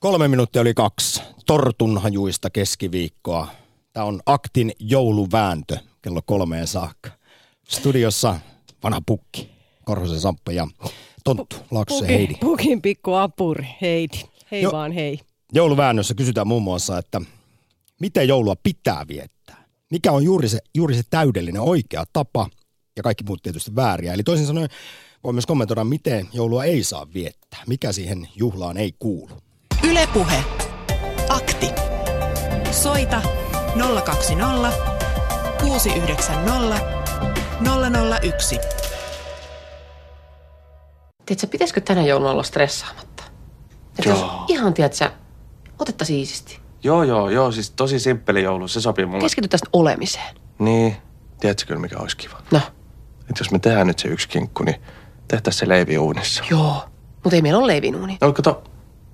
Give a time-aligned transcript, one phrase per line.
[0.00, 1.22] Kolme minuuttia oli kaksi.
[1.46, 3.48] Tortunhajuista keskiviikkoa.
[3.92, 7.10] Tämä on Aktin jouluvääntö kello kolmeen saakka.
[7.68, 8.40] Studiossa
[8.82, 9.50] vanha pukki,
[9.84, 10.66] Korhosen Samppa ja
[11.24, 12.34] Tonttu, Laaksosen Pukin, Heidi.
[12.40, 14.18] pukin pikku apuri, Heidi.
[14.50, 15.20] Hei Jo- vaan hei.
[15.52, 17.20] Jouluväännössä kysytään muun muassa, että
[18.00, 19.64] miten joulua pitää viettää?
[19.90, 22.48] Mikä on juuri se, juuri se täydellinen oikea tapa
[22.96, 24.12] ja kaikki muut tietysti vääriä.
[24.12, 24.68] Eli toisin sanoen
[25.24, 27.62] voi myös kommentoida, miten joulua ei saa viettää.
[27.66, 29.32] Mikä siihen juhlaan ei kuulu.
[29.90, 30.44] Ylepuhe.
[31.28, 31.70] Akti.
[32.70, 33.22] Soita
[34.04, 34.72] 020
[35.60, 36.80] 690
[38.22, 38.58] 001.
[41.26, 43.22] Tiedätkö, pitäisikö tänä jouluna olla stressaamatta?
[43.98, 44.44] Että jos Joo.
[44.48, 45.10] ihan, tiedätkö,
[45.78, 46.60] otettaisiin siististi.
[46.82, 49.20] Joo, joo, joo, siis tosi simppeli joulu, se sopii mulle.
[49.20, 50.36] Keskity tästä olemiseen.
[50.58, 50.96] Niin,
[51.40, 52.38] tiedätkö kyllä mikä olisi kiva?
[52.50, 52.58] No,
[53.20, 54.76] Että jos me tehdään nyt se yksi kinkku, niin
[55.28, 56.44] tehtäisiin se leivi uunissa.
[56.50, 56.84] joo.
[57.24, 58.18] Mutta ei meillä ole leivinuuni.
[58.20, 58.62] No kato,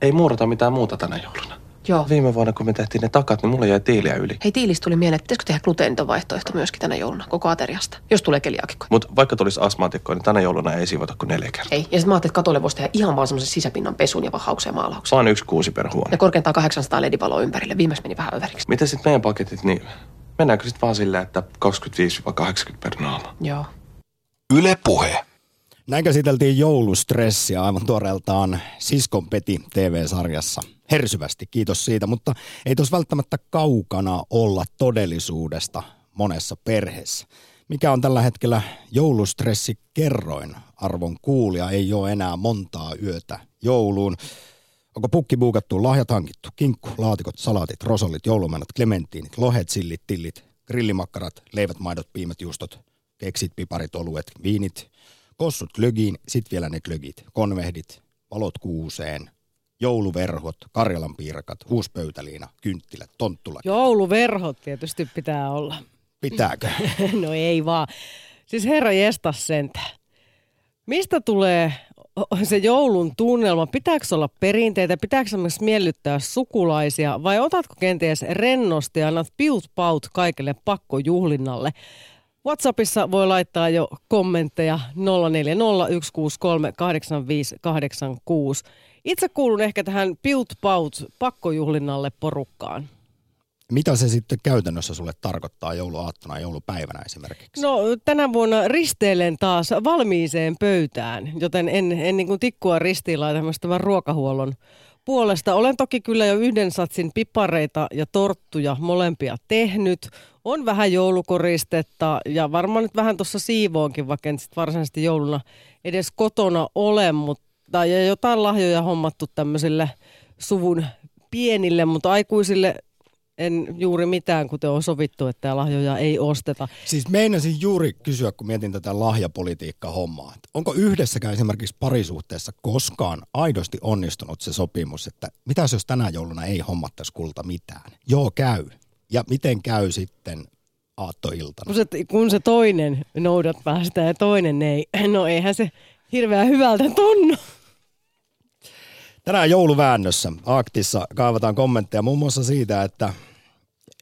[0.03, 1.63] ei muurata mitään muuta tänä jouluna.
[1.89, 2.07] Joo.
[2.09, 4.39] Viime vuonna, kun me tehtiin ne takat, niin mulle jäi tiiliä yli.
[4.45, 8.23] Hei, tiilistä tuli mieleen, että pitäisikö tehdä gluteeniton vaihtoehto myöskin tänä jouluna, koko ateriasta, jos
[8.23, 8.87] tulee keliaakikko.
[8.91, 11.69] Mutta vaikka tulisi astmaatikkoa, niin tänä jouluna ei siivota kuin neljä kertaa.
[11.77, 14.33] Ei, ja sitten mä ajattelin, että katolle voisi tehdä ihan vaan semmoisen sisäpinnan pesun ja
[14.33, 15.17] vahauksen ja maalauksen.
[15.17, 16.09] Vaan yksi kuusi per huone.
[16.11, 17.77] Ja korkeintaan 800 ledivaloa ympärille.
[17.77, 18.69] Viimeksi meni vähän överiksi.
[18.69, 19.83] Miten sitten meidän paketit, niin
[20.39, 23.35] mennäänkö sitten vaan silleen, että 25-80 per naama?
[23.41, 23.65] Joo.
[24.55, 25.25] Yle Puhe.
[25.87, 30.61] Näin käsiteltiin joulustressiä aivan tuoreeltaan Siskon Peti TV-sarjassa.
[30.91, 32.35] Hersyvästi, kiitos siitä, mutta
[32.67, 35.83] ei tos välttämättä kaukana olla todellisuudesta
[36.15, 37.27] monessa perheessä.
[37.69, 40.55] Mikä on tällä hetkellä joulustressi kerroin?
[40.77, 44.17] Arvon kuulija ei ole enää montaa yötä jouluun.
[44.97, 51.43] Onko pukki buukattu, lahjat hankittu, kinkku, laatikot, salaatit, rosollit, joulumenot, klementtiinit, lohet, sillit, tillit, grillimakkarat,
[51.53, 52.81] leivät, maidot, piimät, juustot,
[53.19, 54.91] keksit, piparit, oluet, viinit,
[55.37, 59.31] kossut glögiin, sit vielä ne glögit, konvehdit, valot kuuseen,
[59.81, 63.61] jouluverhot, Karjalan piirakat, huuspöytäliina, kynttilät, tonttula.
[63.65, 65.77] Jouluverhot tietysti pitää olla.
[66.21, 66.69] Pitääkö?
[67.23, 67.87] no ei vaan.
[68.47, 69.81] Siis herra jestas sentä.
[70.87, 71.73] Mistä tulee
[72.43, 73.67] se joulun tunnelma?
[73.67, 74.97] Pitääkö olla perinteitä?
[74.97, 77.23] Pitääkö myös miellyttää sukulaisia?
[77.23, 81.71] Vai otatko kenties rennosti ja annat piut paut kaikille pakkojuhlinnalle?
[82.47, 85.03] WhatsAppissa voi laittaa jo kommentteja 0401638586.
[89.05, 92.89] Itse kuulun ehkä tähän piut paut pakkojuhlinnalle porukkaan.
[93.73, 97.63] Mitä se sitten käytännössä sulle tarkoittaa jouluaattona ja joulupäivänä esimerkiksi?
[97.63, 103.79] No tänä vuonna risteilen taas valmiiseen pöytään, joten en, en niin kuin tikkua ristiin laita
[103.79, 104.53] ruokahuollon
[105.05, 105.55] puolesta.
[105.55, 110.09] Olen toki kyllä jo yhden satsin pipareita ja torttuja molempia tehnyt.
[110.45, 115.41] On vähän joulukoristetta ja varmaan nyt vähän tuossa siivoonkin, vaikka en sit varsinaisesti jouluna
[115.85, 119.91] edes kotona ole, mutta ja jotain lahjoja hommattu tämmöisille
[120.39, 120.87] suvun
[121.31, 122.75] pienille, mutta aikuisille
[123.39, 126.69] en juuri mitään, kuten on sovittu, että lahjoja ei osteta.
[126.85, 130.35] Siis meinasin juuri kysyä, kun mietin tätä lahjapolitiikka-hommaa.
[130.55, 136.59] Onko yhdessäkään esimerkiksi parisuhteessa koskaan aidosti onnistunut se sopimus, että mitäs jos tänä jouluna ei
[136.59, 137.93] hommattaisi kulta mitään?
[138.09, 138.65] Joo, käy.
[139.13, 140.45] Ja miten käy sitten
[140.97, 141.65] aattoiltana?
[141.67, 145.71] Kun se, kun se toinen noudattaa sitä ja toinen ei, no eihän se
[146.13, 147.37] hirveän hyvältä tunnu.
[149.25, 153.13] Tänään jouluväännössä Aktissa kaivataan kommentteja muun muassa siitä, että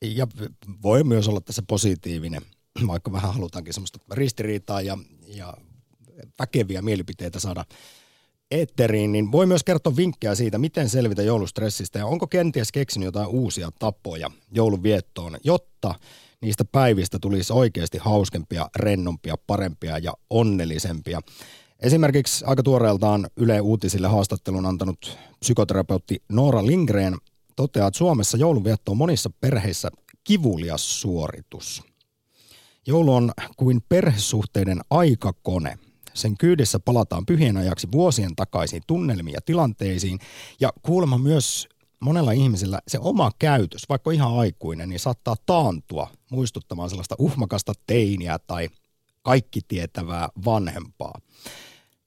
[0.03, 0.27] ja
[0.83, 2.43] voi myös olla tässä positiivinen,
[2.87, 5.55] vaikka vähän halutaankin semmoista ristiriitaa ja, ja
[6.39, 7.65] väkeviä mielipiteitä saada
[8.51, 13.29] eetteriin, niin voi myös kertoa vinkkejä siitä, miten selvitä joulustressistä ja onko kenties keksinyt jotain
[13.29, 15.95] uusia tapoja jouluviettoon, jotta
[16.41, 21.21] niistä päivistä tulisi oikeasti hauskempia, rennompia, parempia ja onnellisempia.
[21.81, 27.17] Esimerkiksi aika tuoreeltaan Yle Uutisille haastattelun antanut psykoterapeutti Noora Lindgren
[27.57, 29.91] toteaa, että Suomessa joulunvietto on monissa perheissä
[30.25, 31.83] kivulias suoritus.
[32.87, 35.79] Joulu on kuin perhesuhteiden aikakone.
[36.15, 40.19] Sen kyydissä palataan pyhien ajaksi vuosien takaisin tunnelmiin ja tilanteisiin.
[40.60, 41.69] Ja kuulemma myös
[42.01, 48.39] monella ihmisellä se oma käytös, vaikka ihan aikuinen, niin saattaa taantua muistuttamaan sellaista uhmakasta teiniä
[48.39, 48.69] tai
[49.22, 51.21] kaikki tietävää vanhempaa.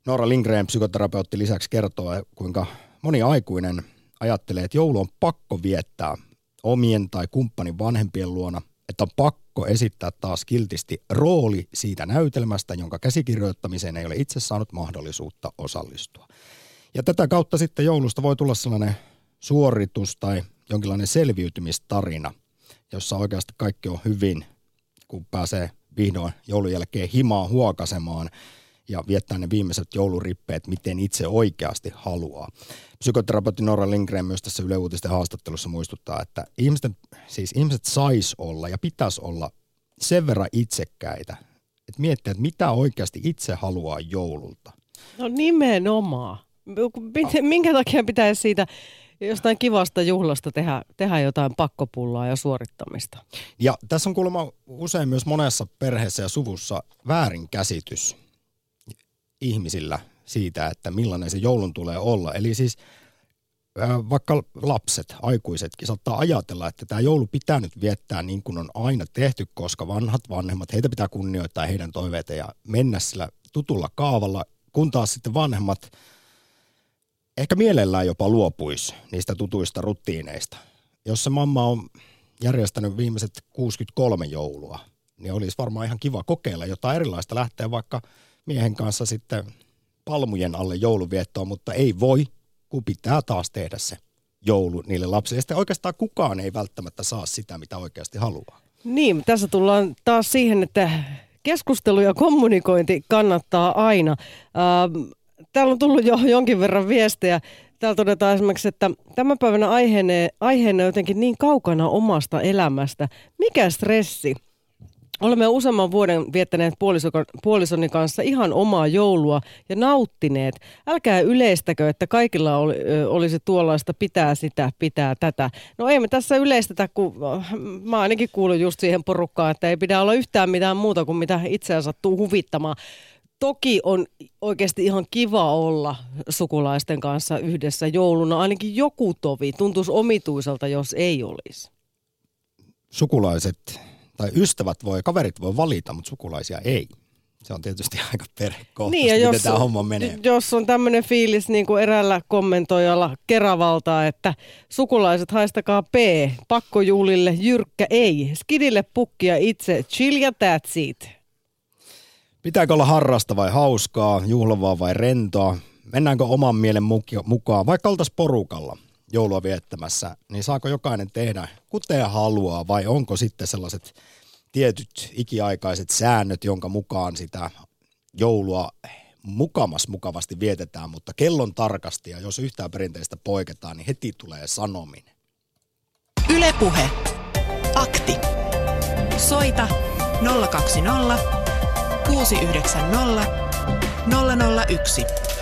[0.07, 2.65] Noora Lindgren, psykoterapeutti, lisäksi kertoo, kuinka
[3.01, 3.83] moni aikuinen
[4.19, 6.17] ajattelee, että joulu on pakko viettää
[6.63, 12.99] omien tai kumppanin vanhempien luona, että on pakko esittää taas kiltisti rooli siitä näytelmästä, jonka
[12.99, 16.27] käsikirjoittamiseen ei ole itse saanut mahdollisuutta osallistua.
[16.93, 18.95] Ja tätä kautta sitten joulusta voi tulla sellainen
[19.39, 22.33] suoritus tai jonkinlainen selviytymistarina,
[22.91, 24.45] jossa oikeasti kaikki on hyvin,
[25.07, 28.29] kun pääsee vihdoin joulun jälkeen himaa huokasemaan
[28.89, 32.49] ja viettää ne viimeiset joulurippeet, miten itse oikeasti haluaa.
[32.99, 36.91] Psykoterapeutti Nora Lindgren myös tässä Yle Uutisten haastattelussa muistuttaa, että ihmiset,
[37.27, 39.49] siis ihmiset sais olla ja pitäisi olla
[39.99, 41.37] sen verran itsekkäitä,
[41.87, 44.71] että miettiä, että mitä oikeasti itse haluaa joululta.
[45.17, 46.37] No nimenomaan.
[47.41, 48.67] Minkä takia pitäisi siitä
[49.21, 53.17] jostain kivasta juhlasta tehdä, tehdä jotain pakkopullaa ja suorittamista?
[53.59, 58.15] Ja tässä on kuulemma usein myös monessa perheessä ja suvussa väärinkäsitys
[59.43, 62.33] ihmisillä siitä, että millainen se joulun tulee olla.
[62.33, 62.77] Eli siis
[64.09, 69.05] vaikka lapset, aikuisetkin saattaa ajatella, että tämä joulu pitää nyt viettää niin kuin on aina
[69.13, 74.91] tehty, koska vanhat vanhemmat, heitä pitää kunnioittaa heidän toiveita ja mennä sillä tutulla kaavalla, kun
[74.91, 75.91] taas sitten vanhemmat
[77.37, 80.57] ehkä mielellään jopa luopuisi niistä tutuista rutiineista.
[81.05, 81.89] Jos se mamma on
[82.43, 84.79] järjestänyt viimeiset 63 joulua,
[85.17, 88.01] niin olisi varmaan ihan kiva kokeilla jotain erilaista, lähteä vaikka
[88.45, 89.43] miehen kanssa sitten
[90.05, 92.25] palmujen alle jouluviettoon, mutta ei voi,
[92.69, 93.97] kun pitää taas tehdä se
[94.45, 95.37] joulu niille lapsille.
[95.37, 98.61] Ja sitten oikeastaan kukaan ei välttämättä saa sitä, mitä oikeasti haluaa.
[98.83, 100.89] Niin, tässä tullaan taas siihen, että
[101.43, 104.11] keskustelu ja kommunikointi kannattaa aina.
[104.11, 105.11] Ähm,
[105.53, 107.39] täällä on tullut jo jonkin verran viestejä.
[107.79, 113.07] Täällä todetaan esimerkiksi, että tämän päivänä aiheena, aiheena jotenkin niin kaukana omasta elämästä.
[113.39, 114.35] Mikä stressi?
[115.23, 116.73] Olemme useamman vuoden viettäneet
[117.43, 120.55] puolisoni kanssa ihan omaa joulua ja nauttineet.
[120.87, 122.75] Älkää yleistäkö, että kaikilla oli,
[123.07, 125.49] olisi tuollaista pitää sitä, pitää tätä.
[125.77, 127.15] No ei me tässä yleistetä, kun
[127.83, 131.39] mä ainakin kuulun just siihen porukkaan, että ei pidä olla yhtään mitään muuta kuin mitä
[131.47, 132.75] itseä sattuu huvittamaan.
[133.39, 134.05] Toki on
[134.41, 135.95] oikeasti ihan kiva olla
[136.29, 138.39] sukulaisten kanssa yhdessä jouluna.
[138.39, 141.71] Ainakin joku tovi tuntuisi omituiselta, jos ei olisi.
[142.89, 143.79] Sukulaiset
[144.23, 146.87] tai ystävät voi, kaverit voi valita, mutta sukulaisia ei.
[147.43, 150.19] Se on tietysti aika perhekohtaisesti, niin, jos, miten tämä homma menee.
[150.23, 154.33] Jos on tämmöinen fiilis niin kuin eräällä kommentoijalla Keravalta, että
[154.69, 155.95] sukulaiset haistakaa P,
[156.47, 161.09] pakkojuhlille jyrkkä ei, skidille pukkia itse, chill ja that's it.
[162.41, 165.57] Pitääkö olla harrasta vai hauskaa, juhlavaa vai rentoa?
[165.93, 166.83] Mennäänkö oman mielen
[167.25, 168.77] mukaan, vaikka oltaisiin porukalla?
[169.13, 173.93] Joulua viettämässä, niin saako jokainen tehdä kuten haluaa vai onko sitten sellaiset
[174.51, 177.49] tietyt ikiaikaiset säännöt, jonka mukaan sitä
[178.13, 178.69] joulua
[179.23, 185.15] mukamas mukavasti vietetään, mutta kellon tarkasti ja jos yhtään perinteistä poiketaan, niin heti tulee sanominen.
[186.29, 186.89] Ylepuhe.
[187.75, 188.15] Akti.
[189.17, 189.67] Soita
[190.51, 191.17] 020
[192.07, 193.43] 690
[194.69, 195.32] 001.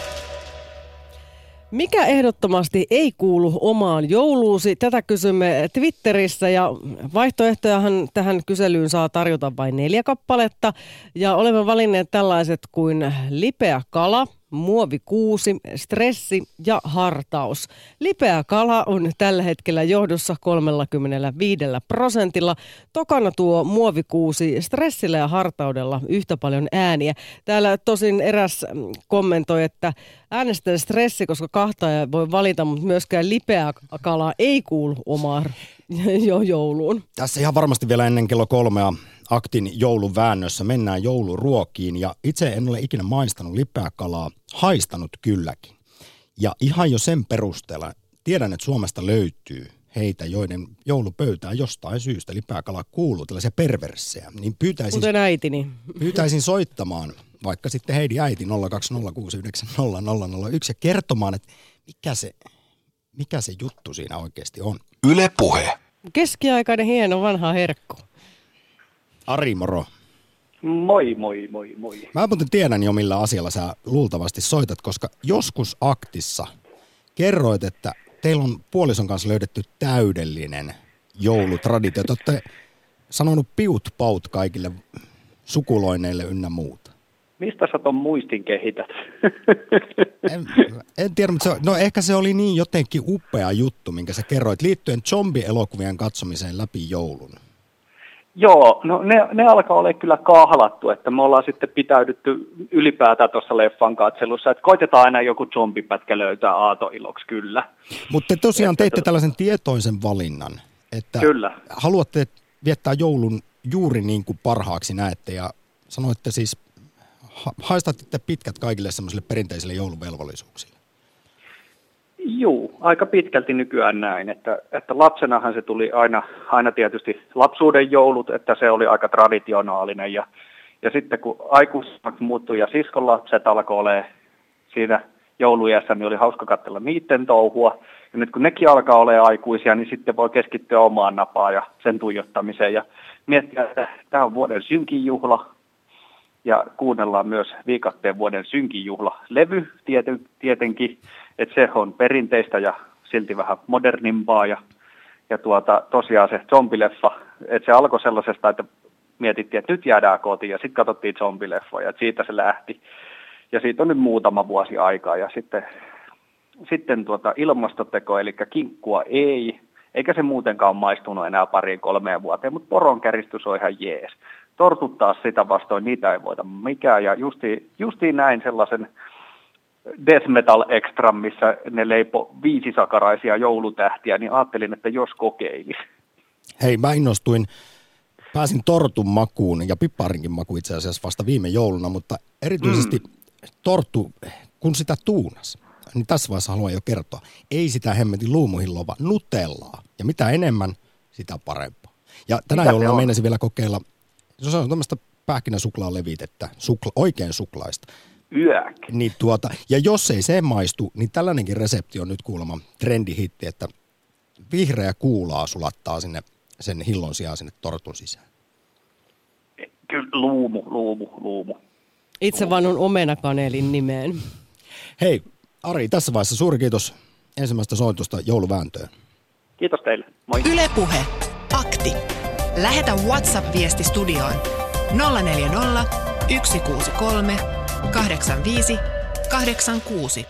[1.72, 4.76] Mikä ehdottomasti ei kuulu omaan jouluusi?
[4.76, 6.70] Tätä kysymme Twitterissä ja
[7.14, 10.74] vaihtoehtojahan tähän kyselyyn saa tarjota vain neljä kappaletta.
[11.16, 17.68] Ja olemme valinneet tällaiset kuin lipeä kala– muovikuusi, stressi ja hartaus.
[18.00, 22.56] Lipeä kala on tällä hetkellä johdossa 35 prosentilla.
[22.94, 27.14] Tokana tuo muovikuusi stressillä ja hartaudella yhtä paljon ääniä.
[27.46, 28.66] Täällä tosin eräs
[29.08, 29.94] kommentoi, että
[30.32, 35.46] äänestän stressi, koska kahta ei voi valita, mutta myöskään lipeä kala ei kuulu omaan
[36.28, 37.04] jo jouluun.
[37.16, 38.94] Tässä ihan varmasti vielä ennen kello kolmea
[39.32, 43.54] aktin jouluväännössä mennään jouluruokiin ja itse en ole ikinä maistanut
[43.96, 45.76] kalaa, haistanut kylläkin.
[46.40, 47.94] Ja ihan jo sen perusteella
[48.24, 54.32] tiedän, että Suomesta löytyy heitä, joiden joulupöytään jostain syystä lipääkala kuuluu, tällaisia perverssejä.
[54.40, 55.68] Niin pyytäisin, Kuten äitini.
[56.00, 58.50] Pyytäisin soittamaan vaikka sitten Heidi äiti 020690001
[60.68, 61.54] ja kertomaan, että
[61.88, 62.32] mikä se,
[63.18, 64.80] mikä se juttu siinä oikeasti on.
[65.08, 65.78] Yle Puhe.
[66.14, 67.98] Keskiaikainen hieno vanha herkku.
[69.28, 69.86] Ari, moro.
[70.62, 72.10] Moi, moi, moi, moi.
[72.16, 76.48] Mä muuten tiedän jo, millä asialla sä luultavasti soitat, koska joskus aktissa
[77.16, 80.74] kerroit, että teillä on puolison kanssa löydetty täydellinen
[81.20, 82.04] joulutraditio.
[82.04, 82.50] Te olette
[83.10, 84.72] sanonut piut paut kaikille
[85.46, 86.92] sukuloineille ynnä muuta.
[87.40, 88.88] Mistä sä ton muistin kehität?
[90.34, 90.46] en,
[90.98, 94.62] en tiedä, mutta se, no ehkä se oli niin jotenkin upea juttu, minkä sä kerroit
[94.62, 97.32] liittyen zombielokuvien katsomiseen läpi joulun.
[98.36, 103.58] Joo, no ne, ne alkaa olla kyllä kahlattu, että me ollaan sitten pitäydytty ylipäätään tuossa
[103.58, 107.64] leffan katselussa, että koitetaan aina joku zombipätkä löytää aatoiloksi, kyllä.
[108.12, 109.06] Mutta te tosiaan että teitte tota...
[109.06, 110.52] tällaisen tietoisen valinnan,
[110.92, 111.52] että kyllä.
[111.70, 112.26] haluatte
[112.66, 113.40] viettää joulun
[113.72, 115.50] juuri niin kuin parhaaksi näette ja
[115.88, 116.58] sanoitte siis,
[117.62, 120.81] haistatte pitkät kaikille semmoisille perinteisille jouluvelvollisuuksille.
[122.26, 128.30] Juu, aika pitkälti nykyään näin, että, että lapsenahan se tuli aina, aina tietysti lapsuuden joulut,
[128.30, 130.28] että se oli aika traditionaalinen ja,
[130.82, 134.06] Ja sitten kun aikuisemmaksi muuttui ja siskon lapset alkoi olemaan
[134.74, 135.02] siinä
[135.40, 137.78] joulujässä, niin oli hauska katsella niiden touhua.
[138.14, 142.00] Ja nyt kun nekin alkaa olla aikuisia, niin sitten voi keskittyä omaan napaan ja sen
[142.00, 142.86] tuijottamiseen ja
[143.28, 145.46] miettiä, että tämä on vuoden synkin juhla.
[146.46, 150.98] Ja kuunnellaan myös viikatteen vuoden synkin juhla levy tieten, tietenkin,
[151.40, 152.74] että se on perinteistä ja
[153.04, 154.46] silti vähän modernimpaa.
[154.46, 154.58] Ja,
[155.30, 157.12] ja tuota, tosiaan se zombileffa,
[157.48, 158.64] että se alkoi sellaisesta, että
[159.20, 162.82] mietittiin, että nyt jäädään kotiin ja sitten katsottiin zombileffoja, että siitä se lähti.
[163.52, 165.66] Ja siitä on nyt muutama vuosi aikaa ja sitten,
[166.70, 169.60] sitten tuota ilmastoteko, eli kinkkua ei,
[169.96, 174.12] eikä se muutenkaan maistunut enää pariin kolmeen vuoteen, mutta poronkäristys on ihan jees.
[174.58, 178.88] Tortuttaa sitä vastoin, niitä ei voida mikään ja justiin, justiin näin sellaisen
[180.06, 185.80] death metal extra, missä ne leipo viisisakaraisia joulutähtiä, niin ajattelin, että jos kokeilisi.
[186.62, 187.46] Hei, mä innostuin
[188.34, 193.12] pääsin tortun makuun ja pipparinkin makuun itse asiassa vasta viime jouluna, mutta erityisesti mm.
[193.64, 194.12] torttu,
[194.60, 195.58] kun sitä tuunas,
[195.94, 197.20] niin tässä vaiheessa haluan jo kertoa,
[197.52, 199.82] ei sitä hemmetin luumuhilloa, vaan nutellaa.
[200.00, 200.74] Ja mitä enemmän,
[201.12, 201.92] sitä parempaa.
[202.28, 203.82] Ja tänä mitä jouluna meinasin vielä kokeilla,
[204.42, 204.96] se on tämmöistä
[205.26, 207.94] pähkinäsuklaa levitettä, sukla, oikein suklaista.
[208.36, 208.92] Yök.
[208.92, 213.68] Niin tuota, ja jos ei se maistu, niin tällainenkin resepti on nyt kuulemma trendihitti, että
[214.52, 216.22] vihreä kuulaa sulattaa sinne
[216.60, 218.26] sen hillon sijaan sinne tortun sisään?
[219.90, 221.56] Kyllä luumu, luumu, luumu.
[222.22, 224.14] Itse vaan on omenakaneelin nimeen.
[225.02, 225.24] Hei,
[225.64, 226.96] Ari, tässä vaiheessa suuri kiitos
[227.38, 228.90] ensimmäistä soitosta jouluvääntöön.
[229.58, 230.06] Kiitos teille.
[230.28, 230.42] Moi.
[230.54, 231.06] Ylepuhe.
[231.54, 231.94] Akti.
[232.62, 234.34] Lähetä WhatsApp-viesti studioon
[235.24, 235.86] 040
[236.44, 237.61] 163
[237.92, 238.78] 85
[239.30, 240.26] 86.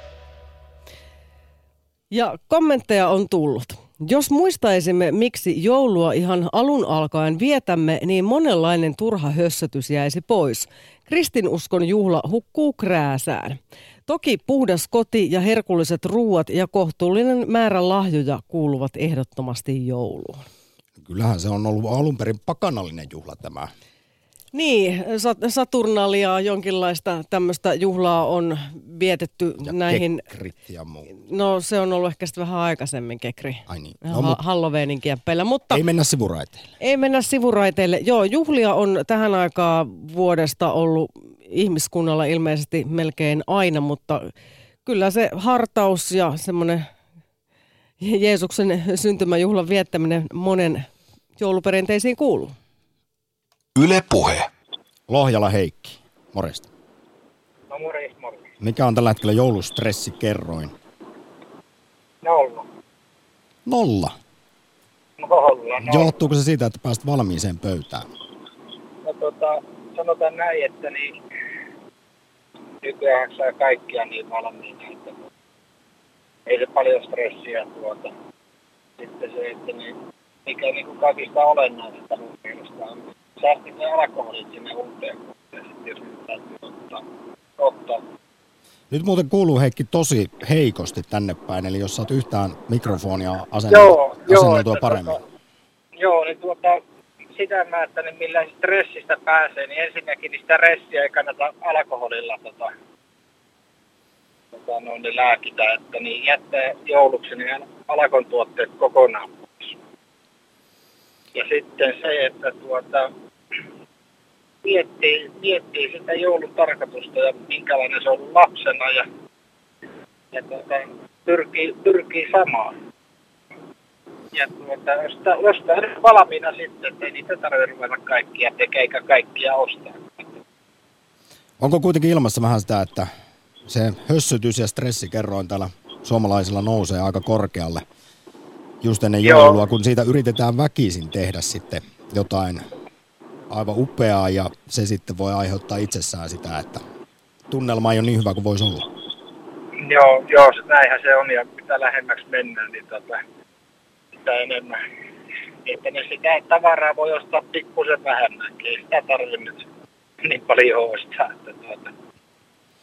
[2.12, 3.65] Ja kommentteja on tullut.
[4.10, 10.67] Jos muistaisimme, miksi joulua ihan alun alkaen vietämme, niin monenlainen turha hössötys jäisi pois.
[11.05, 13.60] Kristinuskon juhla hukkuu krääsään.
[14.05, 20.39] Toki puhdas koti ja herkulliset ruuat ja kohtuullinen määrä lahjoja kuuluvat ehdottomasti jouluun.
[21.03, 23.67] Kyllähän se on ollut alun perin pakanallinen juhla tämä
[24.51, 25.05] niin,
[25.48, 28.58] Saturnalia, jonkinlaista tämmöistä juhlaa on
[29.00, 30.22] vietetty ja näihin...
[30.70, 31.05] ja muu.
[31.31, 33.58] No se on ollut ehkä sitten vähän aikaisemmin kekri.
[33.67, 33.96] Ai niin.
[34.03, 35.75] No, ha- Halloweenin kieppeillä, mutta...
[35.75, 36.77] Ei mennä sivuraiteille.
[36.79, 37.98] Ei mennä sivuraiteille.
[37.98, 41.12] Joo, juhlia on tähän aikaan vuodesta ollut
[41.50, 44.22] ihmiskunnalla ilmeisesti melkein aina, mutta
[44.86, 46.86] kyllä se hartaus ja semmoinen
[48.01, 50.86] Jeesuksen syntymäjuhlan viettäminen monen
[51.39, 52.51] jouluperinteisiin kuuluu.
[53.80, 54.51] Yle Puhe.
[55.08, 56.00] Lohjala Heikki,
[56.34, 56.70] morjesta.
[57.70, 58.48] No morjesta, morjesta.
[58.60, 60.72] Mikä on tällä hetkellä joulustressi kerroin?
[62.22, 62.66] Nolla.
[63.66, 64.12] Nolla?
[65.18, 66.04] Nolla, no.
[66.04, 68.04] Johtuuko se siitä, että pääst valmiiseen pöytään?
[69.06, 69.62] No tota,
[69.96, 71.24] sanotaan näin, että niin
[72.82, 75.12] nykyään saa kaikkia niin valmiina, että
[76.46, 78.10] ei se paljon stressiä tuota.
[79.00, 79.96] Sitten se, että niin,
[80.46, 85.17] mikä niin kuin kaikista olennaisinta mun mielestä on säästit ne alkoholit sinne uuteen
[85.86, 87.03] jos nyt täytyy ottaa,
[87.57, 88.01] ottaa.
[88.91, 94.75] Nyt muuten kuuluu Heikki tosi heikosti tänne päin, eli jos saat yhtään mikrofonia asenneltua, joo,
[94.81, 95.05] paremmin.
[95.05, 95.27] Tuota,
[95.93, 96.67] joo, niin tuota,
[97.38, 102.39] sitä mä, että niin millä stressistä pääsee, niin ensinnäkin niin sitä stressiä ei kannata alkoholilla
[102.43, 102.71] tota,
[104.51, 109.77] tota, no, niin lääkitä, että niin jättää jouluksi niin alkon tuotteet kokonaan pois.
[111.33, 113.12] Ja sitten se, että tuota,
[114.63, 119.06] miettii, miettii sitä joulun tarkoitusta ja minkälainen se on ollut lapsena ja,
[120.32, 120.75] ja tuota,
[121.25, 122.75] pyrkii, pyrkii samaan.
[124.34, 129.56] Ja tuota, ostaa, ostaa valmiina sitten, että ei niitä tarvitse ruveta kaikkia tekee eikä kaikkia
[129.56, 129.94] ostaa.
[131.60, 133.08] Onko kuitenkin ilmassa vähän sitä, että
[133.68, 135.70] se hössytys ja stressi kerroin täällä
[136.03, 137.82] suomalaisilla nousee aika korkealle
[138.84, 139.68] just ennen joulua, Joo.
[139.68, 141.82] kun siitä yritetään väkisin tehdä sitten
[142.13, 142.62] jotain
[143.51, 146.79] aivan upeaa ja se sitten voi aiheuttaa itsessään sitä, että
[147.50, 149.01] tunnelma ei ole niin hyvä kuin voisi olla.
[149.88, 153.20] Joo, joo se, näinhän se on ja mitä lähemmäksi mennään, niin tota,
[154.12, 154.81] sitä enemmän.
[155.65, 159.67] Että ne sitä tavaraa voi ostaa pikkusen vähemmänkin, ei sitä tarvitse nyt
[160.24, 161.89] niin paljon ostaa, että, tuota,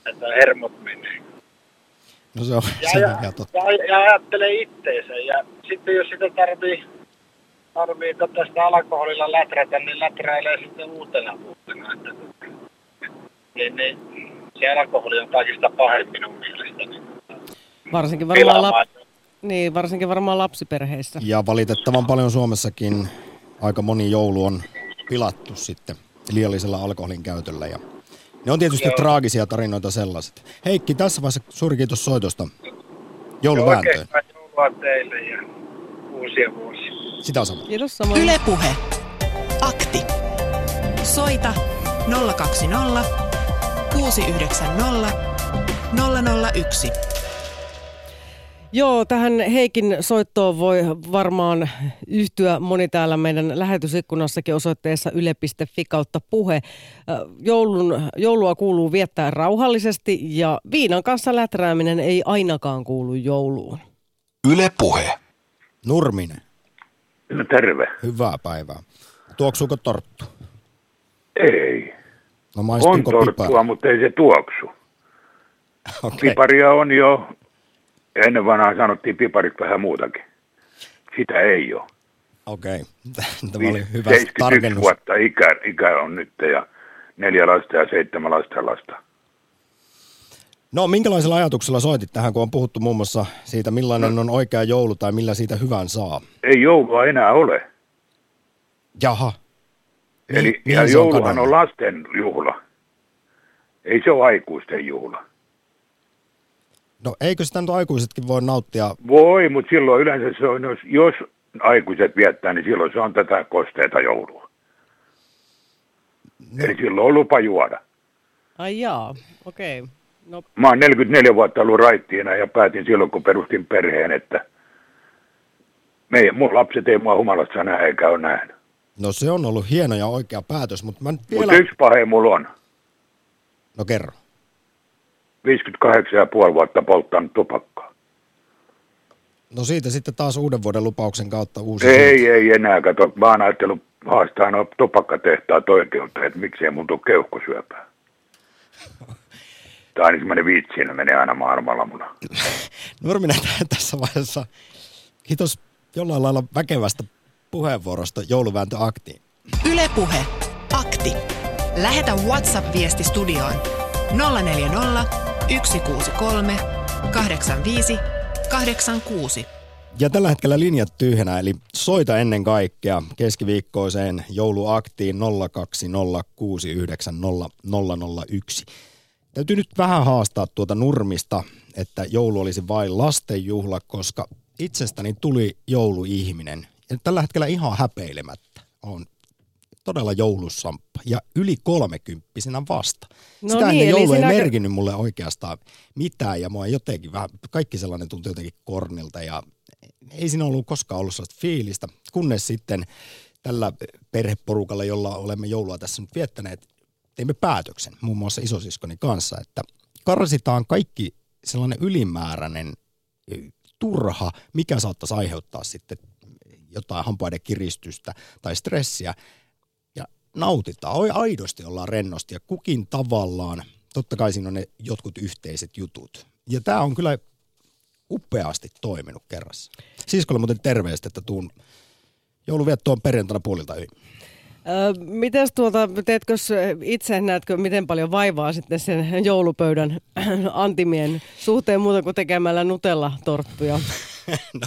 [0.07, 1.19] että hermot menee.
[2.35, 3.59] No se on, ja, se ja, on totta.
[3.59, 6.85] Ja, ja ajattelee itteensä ja sitten jos sitä tarvii
[7.79, 11.93] tarvii tota sitä alkoholilla läträtä, niin läträilee sitten uutena vuotena.
[11.93, 12.11] Että,
[13.55, 13.99] niin, niin,
[14.59, 17.03] se alkoholi on kaikista pahempi minun mielestäni.
[17.93, 18.89] Varsinkin varmaan, lap...
[19.43, 21.21] niin, varsinkin varmaan lapsiperheissä.
[21.23, 23.09] Ja valitettavan paljon Suomessakin
[23.63, 24.63] aika moni joulu on
[25.09, 25.97] pilattu sitten
[26.33, 27.67] liiallisella alkoholin käytöllä.
[27.67, 27.79] Ja
[28.47, 28.97] ne on tietysti Joo.
[28.97, 30.45] traagisia tarinoita sellaiset.
[30.65, 32.49] Heikki, tässä vaiheessa suuri kiitos soitosta
[33.43, 34.09] jouluvääntöön.
[34.15, 35.43] Oikein joulua teille ja
[36.13, 37.08] uusia vuosia.
[37.21, 37.63] Sitä sama.
[37.63, 38.23] Kiitos samoin.
[38.23, 38.77] Yle Puhe.
[39.61, 40.03] Akti.
[41.03, 41.55] Soita
[42.37, 43.05] 020
[43.93, 45.13] 690
[46.55, 46.91] 001.
[48.73, 50.83] Joo, tähän Heikin soittoon voi
[51.13, 51.71] varmaan
[52.07, 56.61] yhtyä moni täällä meidän lähetysikkunassakin osoitteessa yle.fi kautta puhe.
[57.41, 63.79] Joulun, joulua kuuluu viettää rauhallisesti ja viinan kanssa läträäminen ei ainakaan kuulu jouluun.
[64.53, 65.19] Yle Puhe.
[65.87, 66.43] Nurminen,
[67.31, 67.87] No terve.
[68.03, 68.79] hyvää päivää.
[69.37, 70.25] Tuoksuuko torttu?
[71.37, 71.95] Ei.
[72.57, 73.65] No On torttua, pipari?
[73.65, 74.67] mutta ei se tuoksu.
[76.03, 76.19] Okei.
[76.31, 77.29] Piparia on jo,
[78.27, 80.23] ennen vanhaa sanottiin piparit vähän muutakin.
[81.17, 81.83] Sitä ei ole.
[82.47, 82.81] Okei,
[83.53, 84.83] tämä oli hyvä 71 tarkennus.
[84.83, 86.67] vuotta ikä, ikä on nyt ja
[87.17, 89.03] neljä lasta ja seitsemän lasta lasta.
[90.73, 94.95] No minkälaisella ajatuksella soitit tähän, kun on puhuttu muun muassa siitä, millainen on oikea joulu
[94.95, 96.21] tai millä siitä hyvän saa?
[96.49, 97.63] Ei joulua enää ole.
[99.03, 99.33] Jaha.
[100.29, 101.45] Eli Mihin ja on jouluhan kadonnut?
[101.45, 102.61] on lasten juhla.
[103.85, 105.25] Ei se ole aikuisten juhla.
[107.05, 108.95] No eikö sitä nyt aikuisetkin voi nauttia?
[109.09, 111.15] Voi, mutta silloin yleensä se on, jos, jos
[111.61, 114.51] aikuiset viettää, niin silloin se on tätä kosteita joulua.
[116.53, 117.81] No, Eli silloin on lupa juoda.
[118.59, 119.15] Ai jaa,
[119.45, 119.81] okei.
[119.81, 119.91] Okay.
[120.27, 124.45] No, Mä oon 44 vuotta ollut raittiina ja päätin silloin, kun perustin perheen, että
[126.09, 128.57] meidän, mun lapset ei mua humalassa näe eikä ole nähnyt.
[129.01, 131.43] no se on ollut hieno ja oikea päätös, mutta mä nyt vielä...
[131.43, 132.49] Mutta yksi pahe mulla on.
[133.79, 134.13] No kerro.
[135.47, 137.93] 58,5 vuotta polttanut tupakkaa.
[139.57, 142.35] No siitä sitten taas uuden vuoden lupauksen kautta uusi Ei, suunta.
[142.35, 142.81] ei enää.
[142.81, 147.87] Kato, mä oon ajatellut haastaa nuo tupakkatehtaat oikeuteen, että miksei mun tule keuhkosyöpää.
[149.95, 152.15] Tai niin semmoinen viitsi, siinä menee aina maailmalla muna.
[153.05, 153.37] Nurminen
[153.69, 154.47] tässä vaiheessa.
[155.23, 155.59] Kiitos
[155.99, 157.05] jollain lailla väkevästä
[157.51, 159.23] puheenvuorosta jouluvääntöaktiin.
[159.73, 160.27] Yle Puhe.
[160.73, 161.13] Akti.
[161.77, 163.53] Lähetä WhatsApp-viesti studioon
[164.43, 165.05] 040
[165.49, 166.57] 163
[167.13, 167.97] 85
[168.51, 169.47] 86.
[170.01, 175.21] Ja tällä hetkellä linjat tyhjänä, eli soita ennen kaikkea keskiviikkoiseen jouluaktiin 020690001.
[179.35, 181.45] Täytyy nyt vähän haastaa tuota nurmista,
[181.77, 186.67] että joulu olisi vain lastenjuhla, koska itsestäni tuli jouluihminen.
[186.91, 189.07] Ja tällä hetkellä ihan häpeilemättä on
[189.85, 193.07] todella joulusamppa ja yli kolmekymppisenä vasta.
[193.43, 195.59] No Sitä niin, joulu ei sinä- merkinnyt mulle oikeastaan
[195.95, 199.43] mitään ja mua jotenkin vähän, kaikki sellainen tuntui jotenkin kornilta ja
[200.11, 202.85] ei siinä ollut koskaan ollut sellaista fiilistä, kunnes sitten
[203.43, 203.73] tällä
[204.11, 206.69] perheporukalla, jolla olemme joulua tässä nyt viettäneet,
[207.15, 209.63] teimme päätöksen muun muassa isosiskoni kanssa, että
[210.05, 212.73] karsitaan kaikki sellainen ylimääräinen
[213.79, 215.99] turha, mikä saattaisi aiheuttaa sitten
[216.71, 219.15] jotain hampaiden kiristystä tai stressiä
[219.97, 220.05] ja
[220.37, 220.97] nautitaan.
[220.97, 223.63] Oi, aidosti ollaan rennosti ja kukin tavallaan,
[223.95, 226.27] totta kai siinä on ne jotkut yhteiset jutut.
[226.51, 227.19] Ja tämä on kyllä
[228.11, 229.73] upeasti toiminut kerrassa.
[230.07, 231.51] Siskolle muuten terveistä, että tuun
[232.47, 233.87] jouluviettoon perjantaina puolilta yli.
[234.67, 236.35] Ö, mites tuota, teetkö
[236.83, 240.01] itse, näetkö miten paljon vaivaa sitten sen joulupöydän
[240.53, 243.81] antimien suhteen muuta kuin tekemällä Nutella-torttuja?
[244.61, 244.67] no,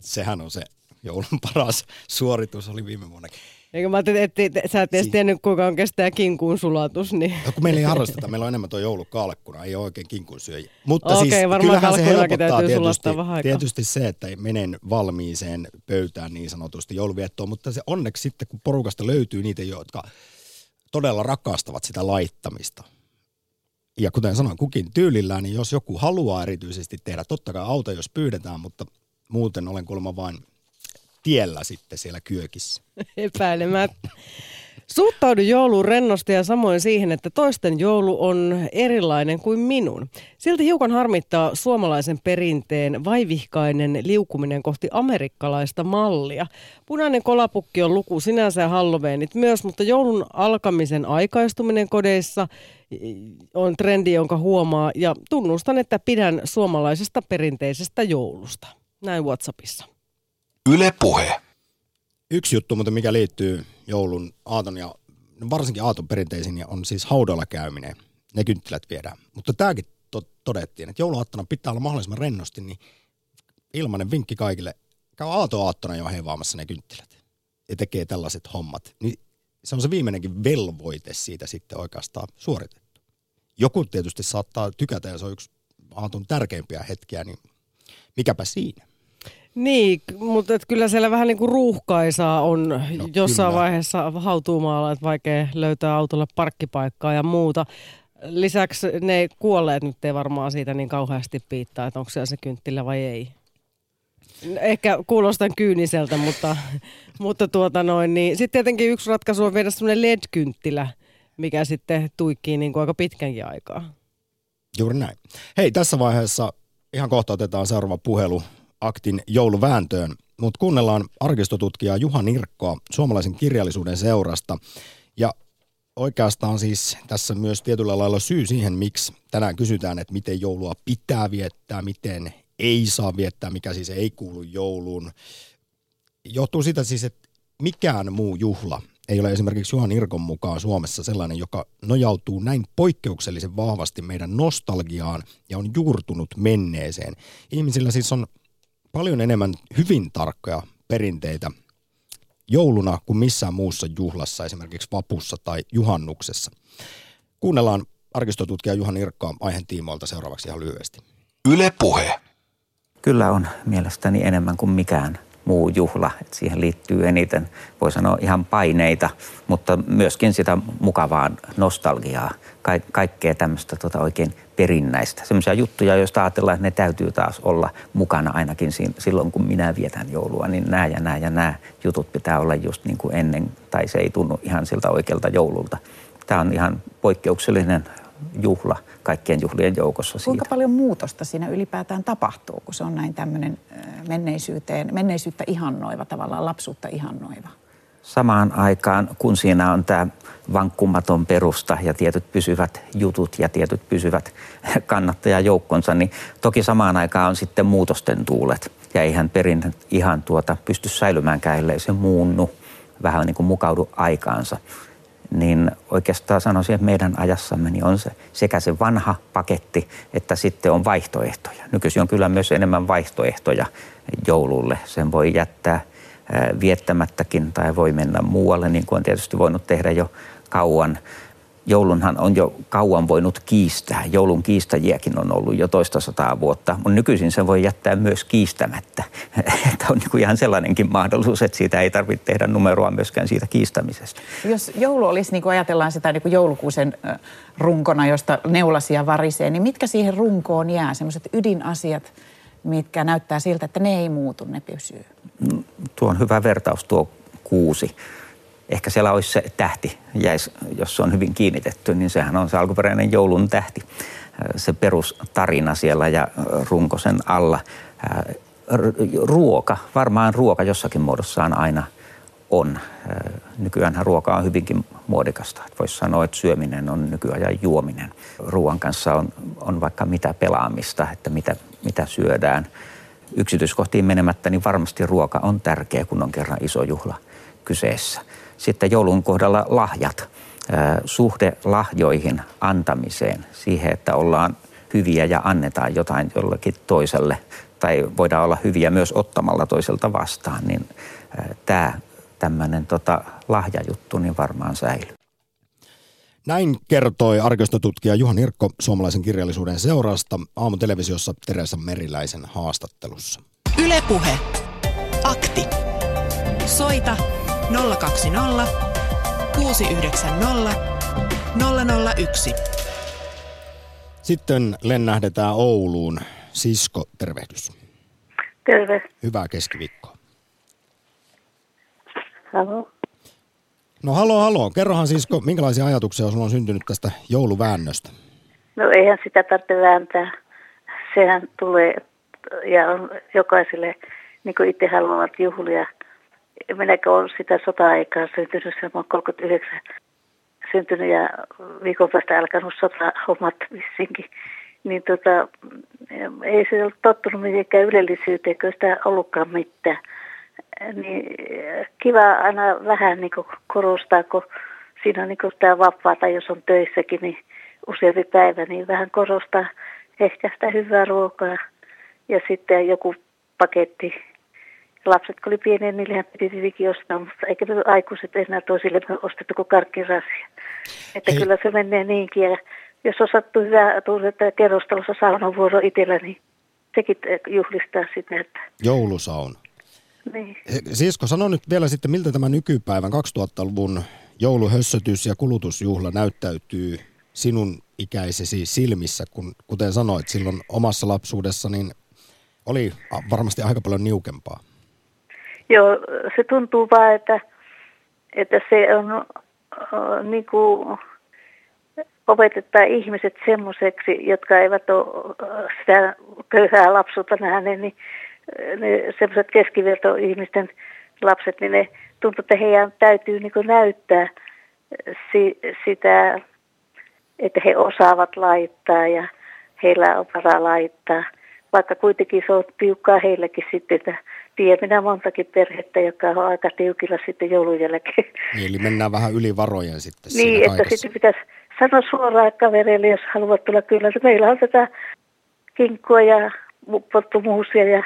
[0.00, 0.62] sehän on se
[1.02, 3.38] joulun paras suoritus, oli viime vuonnakin.
[3.76, 7.12] Eikö mä ajattelin, että et, sä et edes Si- tiennyt kuinka on kestää kinkuun sulatus,
[7.12, 10.40] niin No, kun meillä ei harrasteta, meillä on enemmän tuo joulukalkkuna, ei ole oikein kinkun
[10.40, 10.70] syöjä.
[10.84, 13.08] Mutta Okei, siis varmaan kyllähän se helpottaa täytyy tietysti,
[13.42, 19.06] tietysti se, että menen valmiiseen pöytään niin sanotusti jouluviettoon, mutta se onneksi sitten, kun porukasta
[19.06, 20.02] löytyy niitä, jotka
[20.92, 22.84] todella rakastavat sitä laittamista.
[24.00, 28.08] Ja kuten sanoin, kukin tyylillään, niin jos joku haluaa erityisesti tehdä, totta kai auta, jos
[28.08, 28.86] pyydetään, mutta
[29.28, 30.38] muuten olen kuulemma vain
[31.26, 32.82] tiellä sitten siellä kyökissä.
[33.16, 34.08] epäilemättä.
[34.86, 40.08] Suhtaudu jouluun rennosti ja samoin siihen, että toisten joulu on erilainen kuin minun.
[40.38, 46.46] Silti hiukan harmittaa suomalaisen perinteen vaivihkainen liukuminen kohti amerikkalaista mallia.
[46.86, 52.48] Punainen kolapukki on luku sinänsä ja halloweenit myös, mutta joulun alkamisen aikaistuminen kodeissa
[53.54, 58.68] on trendi, jonka huomaa ja tunnustan, että pidän suomalaisesta perinteisestä joulusta.
[59.04, 59.95] Näin WhatsAppissa.
[60.66, 61.40] Yle Puhe.
[62.30, 64.94] Yksi juttu, mutta mikä liittyy joulun aaton ja
[65.40, 67.96] no varsinkin aaton perinteisiin, on siis haudalla käyminen.
[68.34, 69.18] Ne kynttilät viedään.
[69.34, 72.78] Mutta tämäkin to- todettiin, että jouluaattona pitää olla mahdollisimman rennosti, niin
[73.74, 74.74] ilmainen vinkki kaikille.
[75.16, 77.18] Käy aatoaattona jo heivaamassa ne kynttilät
[77.68, 78.94] ja tekee tällaiset hommat.
[79.02, 79.18] Niin
[79.64, 83.00] se on se viimeinenkin velvoite siitä sitten oikeastaan suoritettu.
[83.58, 85.50] Joku tietysti saattaa tykätä ja se on yksi
[85.94, 87.38] aatun tärkeimpiä hetkiä, niin
[88.16, 88.86] mikäpä siinä.
[89.56, 92.80] Niin, mutta et kyllä siellä vähän niin kuin ruuhkaisaa on no,
[93.14, 93.60] jossain kyllä.
[93.60, 97.64] vaiheessa hautuumaalla, että vaikea löytää autolle parkkipaikkaa ja muuta.
[98.22, 102.84] Lisäksi ne kuolleet nyt ei varmaan siitä niin kauheasti piittaa, että onko siellä se kynttilä
[102.84, 103.28] vai ei.
[104.60, 106.56] Ehkä kuulostan kyyniseltä, mutta,
[107.20, 110.88] mutta tuota noin, niin sitten tietenkin yksi ratkaisu on viedä semmoinen LED-kynttilä,
[111.36, 113.94] mikä sitten tuikkii niin kuin aika pitkänkin aikaa.
[114.78, 115.16] Juuri näin.
[115.56, 116.52] Hei, tässä vaiheessa
[116.92, 118.42] ihan kohta otetaan seuraava puhelu
[118.80, 124.58] aktin jouluvääntöön, mutta kuunnellaan arkistotutkija Juha Nirkkoa suomalaisen kirjallisuuden seurasta.
[125.16, 125.34] Ja
[125.96, 131.30] oikeastaan siis tässä myös tietyllä lailla syy siihen, miksi tänään kysytään, että miten joulua pitää
[131.30, 135.10] viettää, miten ei saa viettää, mikä siis ei kuulu jouluun.
[136.24, 137.28] Johtuu siitä siis, että
[137.62, 143.56] mikään muu juhla ei ole esimerkiksi Juhan Irkon mukaan Suomessa sellainen, joka nojautuu näin poikkeuksellisen
[143.56, 147.14] vahvasti meidän nostalgiaan ja on juurtunut menneeseen.
[147.52, 148.26] Ihmisillä siis on
[148.96, 151.50] paljon enemmän hyvin tarkkoja perinteitä
[152.48, 156.50] jouluna kuin missään muussa juhlassa, esimerkiksi vapussa tai juhannuksessa.
[157.40, 160.98] Kuunnellaan arkistotutkija Juhan Irkkoa aiheen tiimoilta seuraavaksi ihan lyhyesti.
[161.48, 162.20] Yle Puhe.
[163.02, 166.10] Kyllä on mielestäni enemmän kuin mikään muu juhla.
[166.20, 167.48] että siihen liittyy eniten,
[167.80, 169.10] voi sanoa ihan paineita,
[169.48, 172.30] mutta myöskin sitä mukavaa nostalgiaa,
[172.62, 175.22] ka- kaikkea tämmöistä tota oikein perinnäistä.
[175.24, 180.12] Semmoisia juttuja, joista ajatellaan, että ne täytyy taas olla mukana ainakin silloin, kun minä vietän
[180.12, 181.54] joulua, niin nämä ja nämä ja nämä
[181.84, 185.76] jutut pitää olla just niin kuin ennen, tai se ei tunnu ihan siltä oikealta joululta.
[186.26, 187.84] Tämä on ihan poikkeuksellinen
[188.40, 190.18] juhla kaikkien juhlien joukossa.
[190.18, 190.24] Siitä.
[190.24, 193.58] Kuinka paljon muutosta siinä ylipäätään tapahtuu, kun se on näin tämmöinen
[194.08, 197.48] menneisyyteen, menneisyyttä ihannoiva, tavallaan lapsuutta ihannoiva?
[198.02, 200.06] Samaan aikaan, kun siinä on tämä
[200.52, 204.34] vankkumaton perusta ja tietyt pysyvät jutut ja tietyt pysyvät
[204.86, 206.10] kannattajajoukkonsa, niin
[206.40, 208.72] toki samaan aikaan on sitten muutosten tuulet.
[208.94, 212.50] Ja eihän perin ihan tuota pysty säilymäänkään, ellei se muunnu,
[213.02, 214.56] vähän niin kuin mukaudu aikaansa
[215.38, 220.72] niin oikeastaan sanoisin, että meidän ajassamme niin on se sekä se vanha paketti, että sitten
[220.72, 221.64] on vaihtoehtoja.
[221.72, 223.66] Nykyisin on kyllä myös enemmän vaihtoehtoja
[224.26, 224.78] joululle.
[224.84, 225.80] Sen voi jättää
[226.60, 230.10] viettämättäkin tai voi mennä muualle, niin kuin on tietysti voinut tehdä jo
[230.50, 230.98] kauan
[231.66, 234.04] joulunhan on jo kauan voinut kiistää.
[234.12, 239.04] Joulun kiistäjiäkin on ollut jo toista sataa vuotta, mutta nykyisin se voi jättää myös kiistämättä.
[239.72, 244.20] Että on niin ihan sellainenkin mahdollisuus, että siitä ei tarvitse tehdä numeroa myöskään siitä kiistämisestä.
[244.44, 246.98] Jos joulu olisi, niin kuin ajatellaan sitä niin kuin joulukuusen
[247.58, 250.94] runkona, josta neulasia varisee, niin mitkä siihen runkoon jää?
[250.94, 252.12] Sellaiset ydinasiat,
[252.64, 255.04] mitkä näyttää siltä, että ne ei muutu, ne pysyy.
[255.40, 255.64] Mm,
[255.96, 257.08] tuo on hyvä vertaus tuo
[257.44, 257.96] kuusi
[258.68, 259.98] ehkä siellä olisi se tähti,
[260.78, 263.82] jos se on hyvin kiinnitetty, niin sehän on se alkuperäinen joulun tähti.
[264.56, 266.28] Se perustarina siellä ja
[266.70, 267.60] runko sen alla.
[269.22, 271.82] Ruoka, varmaan ruoka jossakin muodossaan aina
[272.50, 272.78] on.
[273.58, 275.62] Nykyään ruoka on hyvinkin muodikasta.
[275.78, 278.12] Voisi sanoa, että syöminen on nykyajan juominen.
[278.38, 279.28] Ruoan kanssa on,
[279.60, 282.66] on vaikka mitä pelaamista, että mitä, mitä syödään.
[283.36, 287.14] Yksityiskohtiin menemättä, niin varmasti ruoka on tärkeä, kun on kerran iso juhla
[287.64, 288.20] kyseessä.
[288.58, 290.28] Sitten joulun kohdalla lahjat,
[291.04, 294.56] suhde lahjoihin antamiseen, siihen, että ollaan
[294.94, 297.38] hyviä ja annetaan jotain jollekin toiselle
[297.78, 300.88] tai voidaan olla hyviä myös ottamalla toiselta vastaan, niin
[301.66, 301.98] tämä
[302.38, 305.14] tämmöinen tota, lahjajuttu niin varmaan säilyy.
[306.46, 313.40] Näin kertoi arkistotutkija Juha Nirkko suomalaisen kirjallisuuden seurasta aamu-televisiossa Teresa Meriläisen haastattelussa.
[313.78, 314.38] Ylepuhe.
[315.24, 315.66] Akti.
[316.66, 317.16] Soita
[317.72, 318.66] 020
[319.54, 320.70] 690
[322.16, 322.54] 001.
[324.22, 326.18] Sitten lennähdetään Ouluun.
[326.52, 327.72] Sisko, tervehdys.
[328.64, 329.02] Terve.
[329.22, 330.16] Hyvää keskiviikkoa.
[332.52, 332.88] Halo.
[334.02, 334.70] No halo, halo.
[334.70, 338.10] Kerrohan Sisko, minkälaisia ajatuksia sinulla on syntynyt tästä jouluväännöstä?
[338.76, 340.32] No eihän sitä tarvitse vääntää.
[341.14, 341.94] Sehän tulee
[342.66, 343.94] ja on jokaiselle,
[344.44, 345.86] niin kuin itse haluavat juhlia–
[346.76, 349.80] minäkin olen sitä sota-aikaa syntynyt, se on 39
[350.72, 351.28] syntynyt ja
[351.82, 354.24] viikon päästä alkanut sota-hommat vissinkin.
[354.84, 355.48] Niin tota,
[356.42, 359.98] ei se ole tottunut mitenkään ylellisyyteen, kun sitä ollutkaan mitään.
[360.92, 361.34] Niin
[362.02, 363.30] kiva aina vähän niin
[363.66, 364.42] korostaa, kun
[365.02, 367.38] siinä on niin tämä vapaata, jos on töissäkin, niin
[367.86, 369.66] useampi päivä, niin vähän korostaa
[370.20, 371.56] ehkä sitä hyvää ruokaa
[372.28, 373.14] ja sitten joku
[373.58, 374.14] paketti
[375.06, 379.54] lapset kun oli pieniä, niin niillehän piti tietenkin ostaa, mutta eikä aikuiset enää toisille ostettu
[379.54, 380.46] kuin karkkirasia.
[381.14, 381.40] Että Hei.
[381.40, 382.42] kyllä se menee niinkin.
[382.42, 382.56] Ja
[383.04, 386.38] jos on sattu hyvä tunne, että kerrostalossa saunan vuoro itsellä, niin
[386.94, 387.16] sekin
[387.48, 389.58] juhlistaa sitä, että Joulusauna.
[390.32, 390.56] niin.
[390.92, 394.02] Sisko, sano nyt vielä sitten, miltä tämä nykypäivän 2000-luvun
[394.38, 396.98] jouluhössötys ja kulutusjuhla näyttäytyy
[397.32, 401.90] sinun ikäisesi silmissä, kun kuten sanoit, silloin omassa lapsuudessa niin
[402.66, 402.92] oli
[403.30, 404.60] varmasti aika paljon niukempaa.
[405.68, 405.98] Joo,
[406.36, 407.40] se tuntuu vaan, että,
[408.36, 410.98] että se on äh, niin kuin
[412.26, 416.16] opetetaan ihmiset semmoiseksi, jotka eivät ole äh, sitä
[416.48, 417.96] köyhää lapsuutta nähneet, niin
[418.60, 420.68] äh, ne semmoiset keskivertoihmisten
[421.22, 421.88] lapset, niin ne
[422.20, 424.28] tuntuu, että heidän täytyy niin näyttää
[425.32, 426.40] si, sitä,
[427.38, 429.28] että he osaavat laittaa ja
[429.82, 431.24] heillä on varaa laittaa.
[431.72, 434.14] Vaikka kuitenkin se on tiukkaa heillekin sitten, että
[434.56, 438.32] tiedän minä montakin perhettä, joka on aika tiukilla sitten joulun jälkeen.
[438.54, 440.96] Niin, eli mennään vähän yli varojen sitten Niin, siinä että kaikessa.
[440.96, 441.38] sitten pitäisi
[441.78, 444.88] sanoa suoraan kavereille, jos haluat tulla kyllä, että meillä on tätä
[445.74, 446.50] kinkkua ja
[446.90, 448.02] mu- pottumuusia ja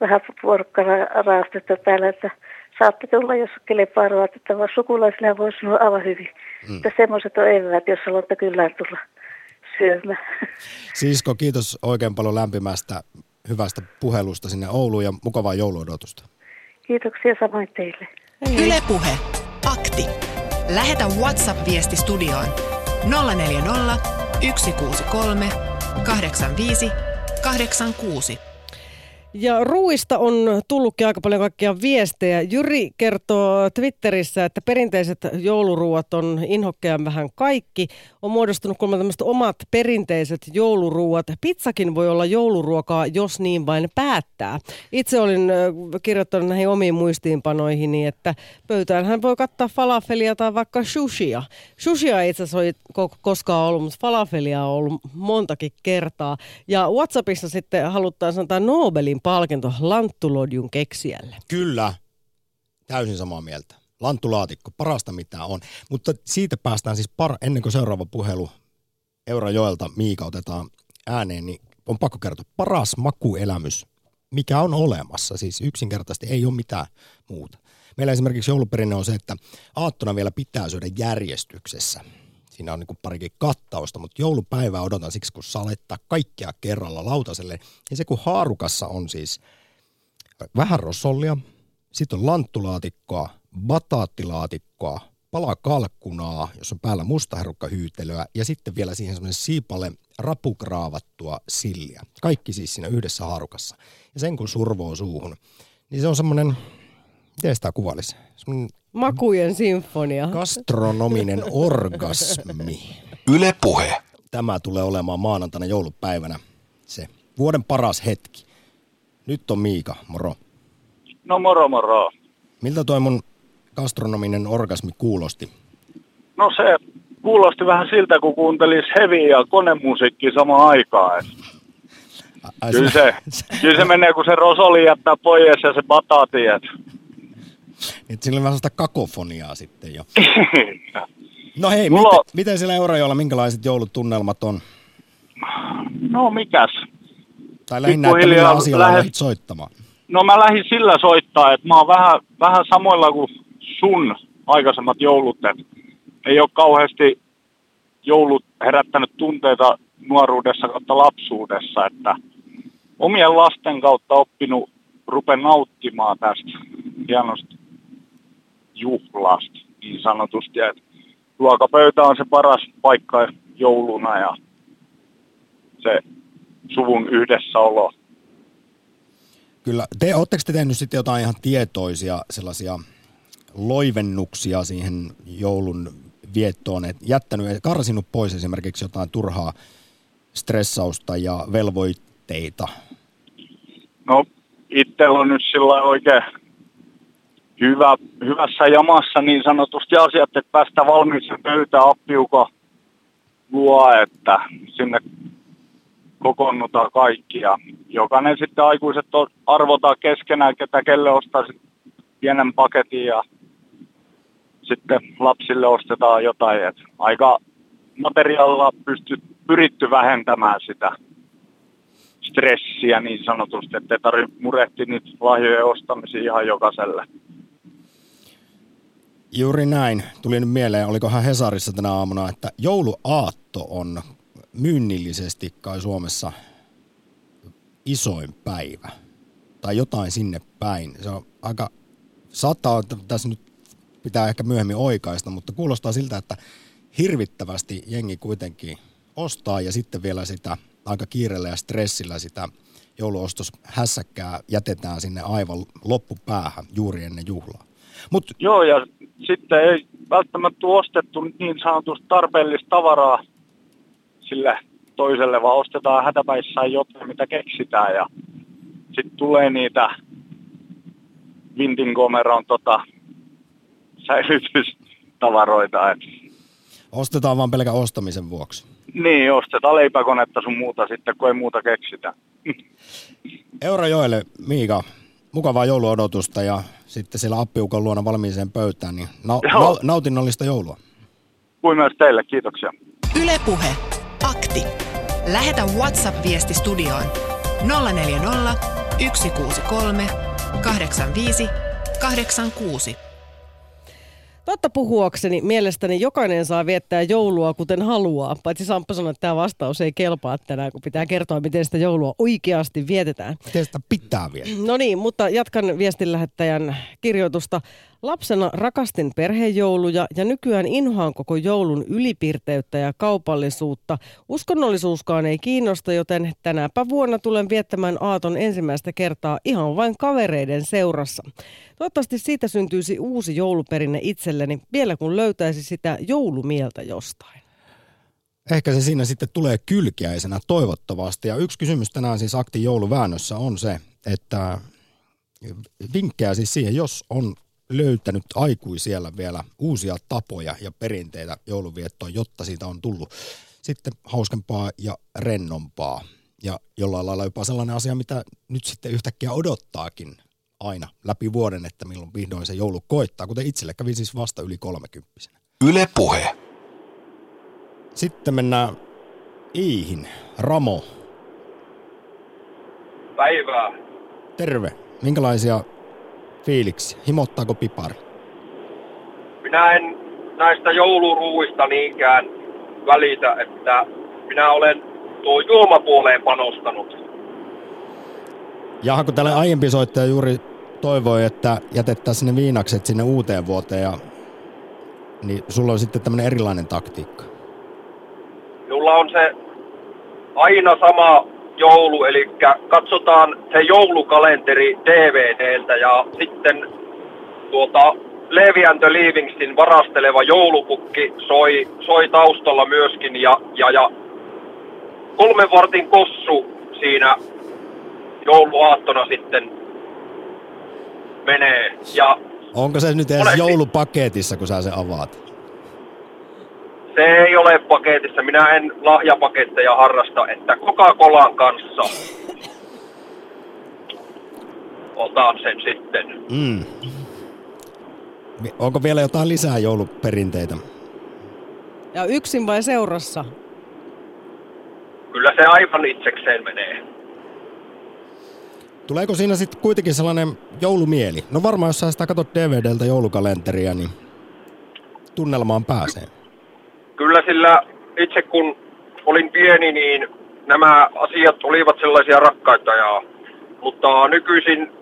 [0.00, 2.30] vähän porkkaraastetta täällä, että
[2.78, 4.58] saatte tulla, jos kelepaa ruoatettavaa.
[4.58, 6.28] vaan sukulaisille voi sanoa aivan hyvin.
[6.68, 6.76] Mm.
[6.76, 8.98] Että semmoiset on eväät, jos haluatte kyllä tulla
[9.78, 10.18] syömään.
[10.94, 12.94] Sisko, kiitos oikein paljon lämpimästä
[13.48, 16.24] hyvästä puhelusta sinne Ouluun ja mukavaa jouluodotusta.
[16.86, 18.08] Kiitoksia samoin teille.
[18.64, 19.18] Yle Puhe.
[19.66, 20.06] Akti.
[20.74, 22.46] Lähetä WhatsApp-viesti studioon
[23.34, 23.96] 040
[24.56, 25.48] 163
[26.04, 26.90] 85
[27.42, 28.38] 86.
[29.36, 30.34] Ja ruuista on
[30.68, 32.42] tullutkin aika paljon kaikkia viestejä.
[32.42, 37.86] Jyri kertoo Twitterissä, että perinteiset jouluruuat on inhokkean vähän kaikki.
[38.22, 41.26] On muodostunut kuulemma tämmöiset omat perinteiset jouluruuat.
[41.40, 44.58] Pizzakin voi olla jouluruokaa, jos niin vain päättää.
[44.92, 45.52] Itse olin
[46.02, 48.34] kirjoittanut näihin omiin muistiinpanoihini, että
[48.66, 51.42] pöytäänhän voi kattaa falafelia tai vaikka sushia.
[51.76, 56.36] Sushia ei itse asiassa ole ko- koskaan ollut, mutta falafelia on ollut montakin kertaa.
[56.68, 61.36] Ja WhatsAppissa sitten haluttaisiin antaa Nobelin palkinto Lanttulodjun keksijälle.
[61.48, 61.94] Kyllä,
[62.86, 63.74] täysin samaa mieltä.
[64.00, 65.60] Lanttulaatikko, parasta mitä on.
[65.90, 68.50] Mutta siitä päästään siis par- ennen kuin seuraava puhelu
[69.26, 70.70] Eurajoelta Miika otetaan
[71.06, 73.86] ääneen, niin on pakko kertoa paras makuelämys,
[74.30, 75.36] mikä on olemassa.
[75.36, 76.86] Siis yksinkertaisesti ei ole mitään
[77.30, 77.58] muuta.
[77.96, 79.36] Meillä esimerkiksi jouluperinne on se, että
[79.76, 82.00] aattona vielä pitää syödä järjestyksessä.
[82.54, 87.60] Siinä on niin parikin kattausta, mutta joulupäivää odotan siksi, kun saa laittaa kaikkea kerralla lautaselle.
[87.90, 89.40] Ja se kun haarukassa on siis
[90.56, 91.36] vähän rosollia,
[91.92, 93.28] sitten on lanttulaatikkoa,
[93.66, 102.02] bataattilaatikkoa, pala kalkkunaa, jos on päällä mustaherukkahyytelöä ja sitten vielä siihen semmoinen siipale rapukraavattua silliä.
[102.22, 103.76] Kaikki siis siinä yhdessä haarukassa.
[104.14, 105.36] Ja sen kun survoo suuhun,
[105.90, 106.56] niin se on semmoinen,
[107.36, 108.16] miten sitä kuvailisi?
[108.36, 110.26] Semmoinen Makujen sinfonia.
[110.32, 112.78] gastronominen orgasmi.
[113.34, 113.96] Yle Puhe.
[114.30, 116.36] Tämä tulee olemaan maanantaina joulupäivänä
[116.86, 117.06] se
[117.38, 118.44] vuoden paras hetki.
[119.26, 120.34] Nyt on Miika, moro.
[121.24, 122.10] No moro moro.
[122.62, 123.20] Miltä toi mun
[123.76, 125.48] gastronominen orgasmi kuulosti?
[126.36, 126.86] No se
[127.22, 131.24] kuulosti vähän siltä, kun kuuntelisi heavy ja konemusiikkia samaan aikaan.
[132.60, 133.14] Ai, Kyllä se,
[133.60, 136.38] kyllä se menee, kun se rosoli jättää pois ja se bataati.
[138.10, 140.02] Et sillä on vähän sellaista kakofoniaa sitten jo.
[141.58, 144.60] No hei, Mulla miten, miten siellä Eurajoella, minkälaiset joulutunnelmat on?
[146.10, 146.70] No mikäs?
[147.68, 149.70] Tai lähinnä, että millä asialla lähes- lähdit soittamaan?
[150.08, 153.28] No mä lähdin sillä soittaa, että mä oon vähän, vähän samoilla kuin
[153.80, 154.16] sun
[154.46, 155.38] aikaisemmat joulut.
[155.44, 155.66] Et
[156.26, 157.18] ei ole kauheasti
[158.02, 162.16] joulut herättänyt tunteita nuoruudessa kautta lapsuudessa, että
[162.98, 164.70] omien lasten kautta oppinut
[165.06, 166.58] rupen nauttimaan tästä
[167.08, 167.53] hienosta
[168.74, 170.60] juhlasta niin sanotusti.
[170.60, 170.84] Et
[171.38, 174.36] ruokapöytä on se paras paikka jouluna ja
[175.78, 175.98] se
[176.74, 177.92] suvun yhdessäolo.
[179.62, 179.86] Kyllä.
[179.98, 182.78] Te, ootteko te tehnyt sitten jotain ihan tietoisia sellaisia
[183.54, 185.88] loivennuksia siihen joulun
[186.34, 189.52] viettoon, että jättänyt ja karsinut pois esimerkiksi jotain turhaa
[190.34, 192.68] stressausta ja velvoitteita?
[194.04, 194.24] No,
[194.70, 196.22] itsellä on nyt sillä oikein
[197.60, 202.48] hyvä, hyvässä jamassa niin sanotusti asiat, että päästä valmiiksi pöytään appiuko
[203.52, 204.98] luo, että sinne
[206.18, 209.06] kokoonnutaan kaikki ja jokainen sitten aikuiset
[209.46, 211.44] arvotaan keskenään, ketä kelle ostaa
[212.20, 213.22] pienen paketin ja
[214.62, 216.64] sitten lapsille ostetaan jotain.
[216.64, 217.38] Et aika
[217.98, 220.90] materiaalilla pysty, pyritty vähentämään sitä
[222.22, 227.06] stressiä niin sanotusti, että tarvitse nyt lahjojen ostamisia ihan jokaiselle.
[229.36, 230.02] Juuri näin.
[230.22, 234.02] Tuli nyt mieleen, olikohan Hesarissa tänä aamuna, että jouluaatto on
[234.52, 236.32] myynnillisesti kai Suomessa
[237.84, 238.88] isoin päivä.
[239.60, 240.94] Tai jotain sinne päin.
[241.02, 241.70] Se on aika,
[242.28, 243.40] saattaa, että tässä nyt
[244.02, 246.36] pitää ehkä myöhemmin oikaista, mutta kuulostaa siltä, että
[246.98, 248.78] hirvittävästi jengi kuitenkin
[249.16, 252.48] ostaa ja sitten vielä sitä aika kiireellä ja stressillä sitä
[252.98, 257.64] jouluostoshässäkkää jätetään sinne aivan loppupäähän juuri ennen juhlaa.
[258.10, 258.86] Mut, Joo, ja
[259.20, 263.22] sitten ei välttämättä ostettu niin sanotusti tarpeellista tavaraa
[264.20, 264.58] sille
[264.96, 267.94] toiselle, vaan ostetaan hätäpäissään jotain, mitä keksitään.
[267.94, 268.06] Ja
[268.86, 269.88] sitten tulee niitä
[271.58, 272.84] Vintin komeron tota,
[274.06, 275.90] säilytystavaroita.
[275.90, 275.98] Et,
[276.92, 278.64] ostetaan vaan pelkän ostamisen vuoksi.
[278.94, 282.14] niin, ostetaan leipäkonetta sun muuta sitten, kun ei muuta keksitä.
[283.62, 284.82] Eurajoelle, Miika,
[285.34, 290.76] mukavaa jouluodotusta ja sitten siellä appiukon luona valmiiseen pöytään, niin na- na- nautinnollista joulua.
[291.60, 292.70] Kuin myös teille, kiitoksia.
[293.22, 293.76] Ylepuhe
[294.30, 294.62] Akti.
[295.32, 297.02] Lähetä WhatsApp-viesti studioon
[297.92, 298.54] 040
[299.14, 300.06] 163
[300.62, 301.48] 85
[302.00, 302.96] 86.
[304.44, 308.36] Totta puhuakseni mielestäni jokainen saa viettää joulua kuten haluaa.
[308.42, 312.14] Paitsi Samppa sanoi, että tämä vastaus ei kelpaa tänään, kun pitää kertoa, miten sitä joulua
[312.18, 313.36] oikeasti vietetään.
[313.44, 314.66] Miten sitä pitää vielä?
[314.66, 317.60] No niin, mutta jatkan viestin lähettäjän kirjoitusta.
[318.02, 323.98] Lapsena rakastin perhejouluja ja nykyään inhoan koko joulun ylipirteyttä ja kaupallisuutta.
[324.28, 331.22] Uskonnollisuuskaan ei kiinnosta, joten tänäpä vuonna tulen viettämään aaton ensimmäistä kertaa ihan vain kavereiden seurassa.
[331.78, 337.40] Toivottavasti siitä syntyisi uusi jouluperinne itselleni, vielä kun löytäisi sitä joulumieltä jostain.
[338.50, 341.28] Ehkä se siinä sitten tulee kylkiäisenä toivottavasti.
[341.28, 344.58] Ja yksi kysymys tänään siis Aktin jouluväännössä on se, että
[345.94, 347.34] vinkkejä siis siihen, jos on
[347.68, 353.14] löytänyt aikuisiellä vielä uusia tapoja ja perinteitä jouluviettoon, jotta siitä on tullut
[353.62, 356.00] sitten hauskempaa ja rennompaa.
[356.42, 360.16] Ja jollain lailla jopa sellainen asia, mitä nyt sitten yhtäkkiä odottaakin
[360.60, 364.58] aina läpi vuoden, että milloin vihdoin se joulu koittaa, kuten itselle kävi siis vasta yli
[364.58, 365.12] 30.
[365.68, 366.36] Yle Puhe.
[367.94, 368.76] Sitten mennään
[369.54, 370.08] Iihin.
[370.38, 370.84] Ramo,
[373.16, 373.70] Päivää.
[374.36, 374.72] terve.
[375.02, 375.60] Minkälaisia
[376.44, 376.96] fiiliksi?
[377.06, 377.94] Himottaako pipari?
[379.42, 379.96] Minä en
[380.36, 382.24] näistä jouluruuista niinkään
[382.86, 383.86] välitä, että
[384.26, 384.82] minä olen
[385.22, 386.96] tuo juomapuoleen panostanut.
[388.82, 390.36] Jaha, kun täällä aiempi soittaja juuri
[390.80, 393.92] toivoi, että jätettäisiin ne viinakset sinne uuteen vuoteen, ja,
[395.22, 397.24] niin sulla on sitten tämmöinen erilainen taktiikka.
[398.62, 399.32] Minulla on se
[400.34, 401.26] aina sama
[401.56, 402.30] joulu, eli
[402.68, 406.66] katsotaan se joulukalenteri DVDltä ja sitten
[407.50, 407.94] tuota
[408.30, 413.90] Levi and the Leavingsin varasteleva joulupukki soi, soi taustalla myöskin ja, ja, ja
[415.16, 416.46] kolmen vartin kossu
[416.80, 417.16] siinä
[418.26, 419.50] jouluaattona sitten
[421.26, 421.78] menee.
[421.94, 422.18] Ja
[422.54, 423.38] Onko se nyt edes Monesti.
[423.38, 425.23] joulupaketissa, kun sä se avaat?
[426.94, 428.22] Se ei ole paketissa.
[428.22, 431.82] Minä en lahjapaketteja harrasta, että Coca-Colan kanssa
[434.96, 436.24] otan sen sitten.
[436.30, 436.64] Mm.
[438.58, 440.56] Onko vielä jotain lisää jouluperinteitä?
[441.94, 443.24] Ja yksin vai seurassa?
[445.12, 446.82] Kyllä se aivan itsekseen menee.
[448.86, 450.28] Tuleeko siinä sitten kuitenkin sellainen
[450.60, 451.24] joulumieli?
[451.30, 453.88] No varmaan, jos sä sitä katsot DVDltä joulukalenteria, niin
[455.14, 456.02] tunnelmaan pääsee.
[456.96, 457.62] Kyllä sillä
[457.98, 458.56] itse kun
[459.06, 460.08] olin pieni, niin
[460.46, 462.74] nämä asiat olivat sellaisia rakkaita.
[462.74, 463.02] Ja,
[463.60, 464.72] mutta nykyisin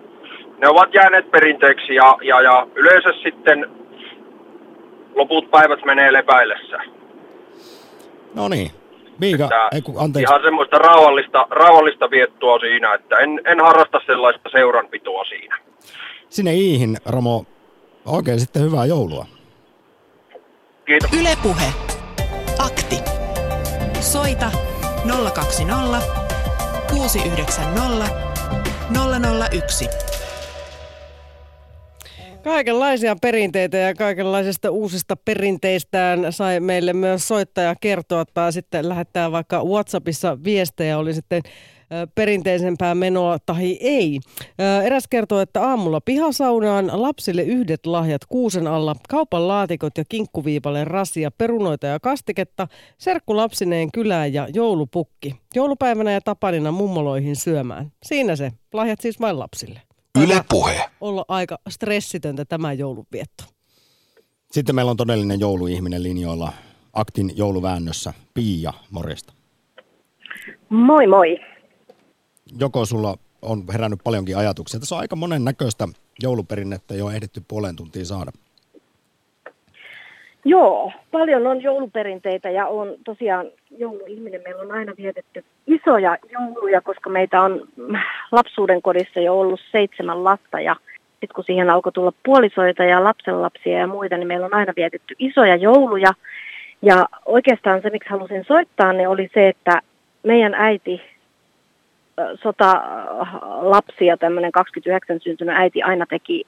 [0.58, 3.70] ne ovat jääneet perinteeksi ja, ja, ja yleensä sitten
[5.14, 6.78] loput päivät menee lepäillessä.
[8.34, 8.70] No niin.
[9.20, 10.32] Miika, Että ei kun, anteeksi.
[10.32, 15.58] Ihan semmoista rauhallista, rauhallista viettoa siinä, että en, en harrasta sellaista seuranpitoa siinä.
[16.28, 17.44] Sinne Iihin, Ramo,
[18.06, 19.26] oikein sitten hyvää joulua.
[20.84, 21.10] Kiitos.
[21.20, 21.91] Ylepuhe
[22.72, 22.96] Akti.
[24.00, 24.50] Soita
[25.34, 26.06] 020
[26.90, 28.08] 690
[29.52, 29.88] 001.
[32.44, 39.64] Kaikenlaisia perinteitä ja kaikenlaisista uusista perinteistään sai meille myös soittaja kertoa tai sitten lähettää vaikka
[39.64, 40.98] WhatsAppissa viestejä.
[40.98, 41.42] Oli sitten
[42.14, 44.20] perinteisempää menoa tai ei.
[44.84, 51.30] Eräs kertoo, että aamulla pihasaunaan lapsille yhdet lahjat kuusen alla, kaupan laatikot ja kinkkuviipalle rasia,
[51.30, 52.68] perunoita ja kastiketta,
[52.98, 55.36] serkku lapsineen kylään ja joulupukki.
[55.54, 57.92] Joulupäivänä ja tapanina mummoloihin syömään.
[58.02, 58.52] Siinä se.
[58.72, 59.82] Lahjat siis vain lapsille.
[60.22, 60.90] Yle Puhe.
[61.00, 63.44] Olla aika stressitöntä tämä joulunvietto.
[64.50, 66.52] Sitten meillä on todellinen jouluihminen linjoilla
[66.92, 68.12] Aktin jouluväännössä.
[68.34, 69.32] Pia, morjesta.
[70.68, 71.51] Moi moi.
[72.60, 74.80] Joko sulla on herännyt paljonkin ajatuksia?
[74.80, 75.88] Tässä on aika monen näköistä
[76.22, 78.30] jouluperinnettä jo ehditty puoleen tuntiin saada.
[80.44, 83.46] Joo, paljon on jouluperinteitä ja on tosiaan
[83.78, 84.40] jouluihminen.
[84.44, 87.68] Meillä on aina vietetty isoja jouluja, koska meitä on
[88.32, 90.76] lapsuuden kodissa jo ollut seitsemän lasta ja
[91.10, 95.14] sitten kun siihen alkoi tulla puolisoita ja lapsenlapsia ja muita, niin meillä on aina vietetty
[95.18, 96.12] isoja jouluja.
[96.82, 99.82] Ja oikeastaan se, miksi halusin soittaa, niin oli se, että
[100.22, 101.00] meidän äiti,
[102.42, 102.82] sota
[103.60, 106.44] lapsi ja tämmöinen 29 syntynyt äiti aina teki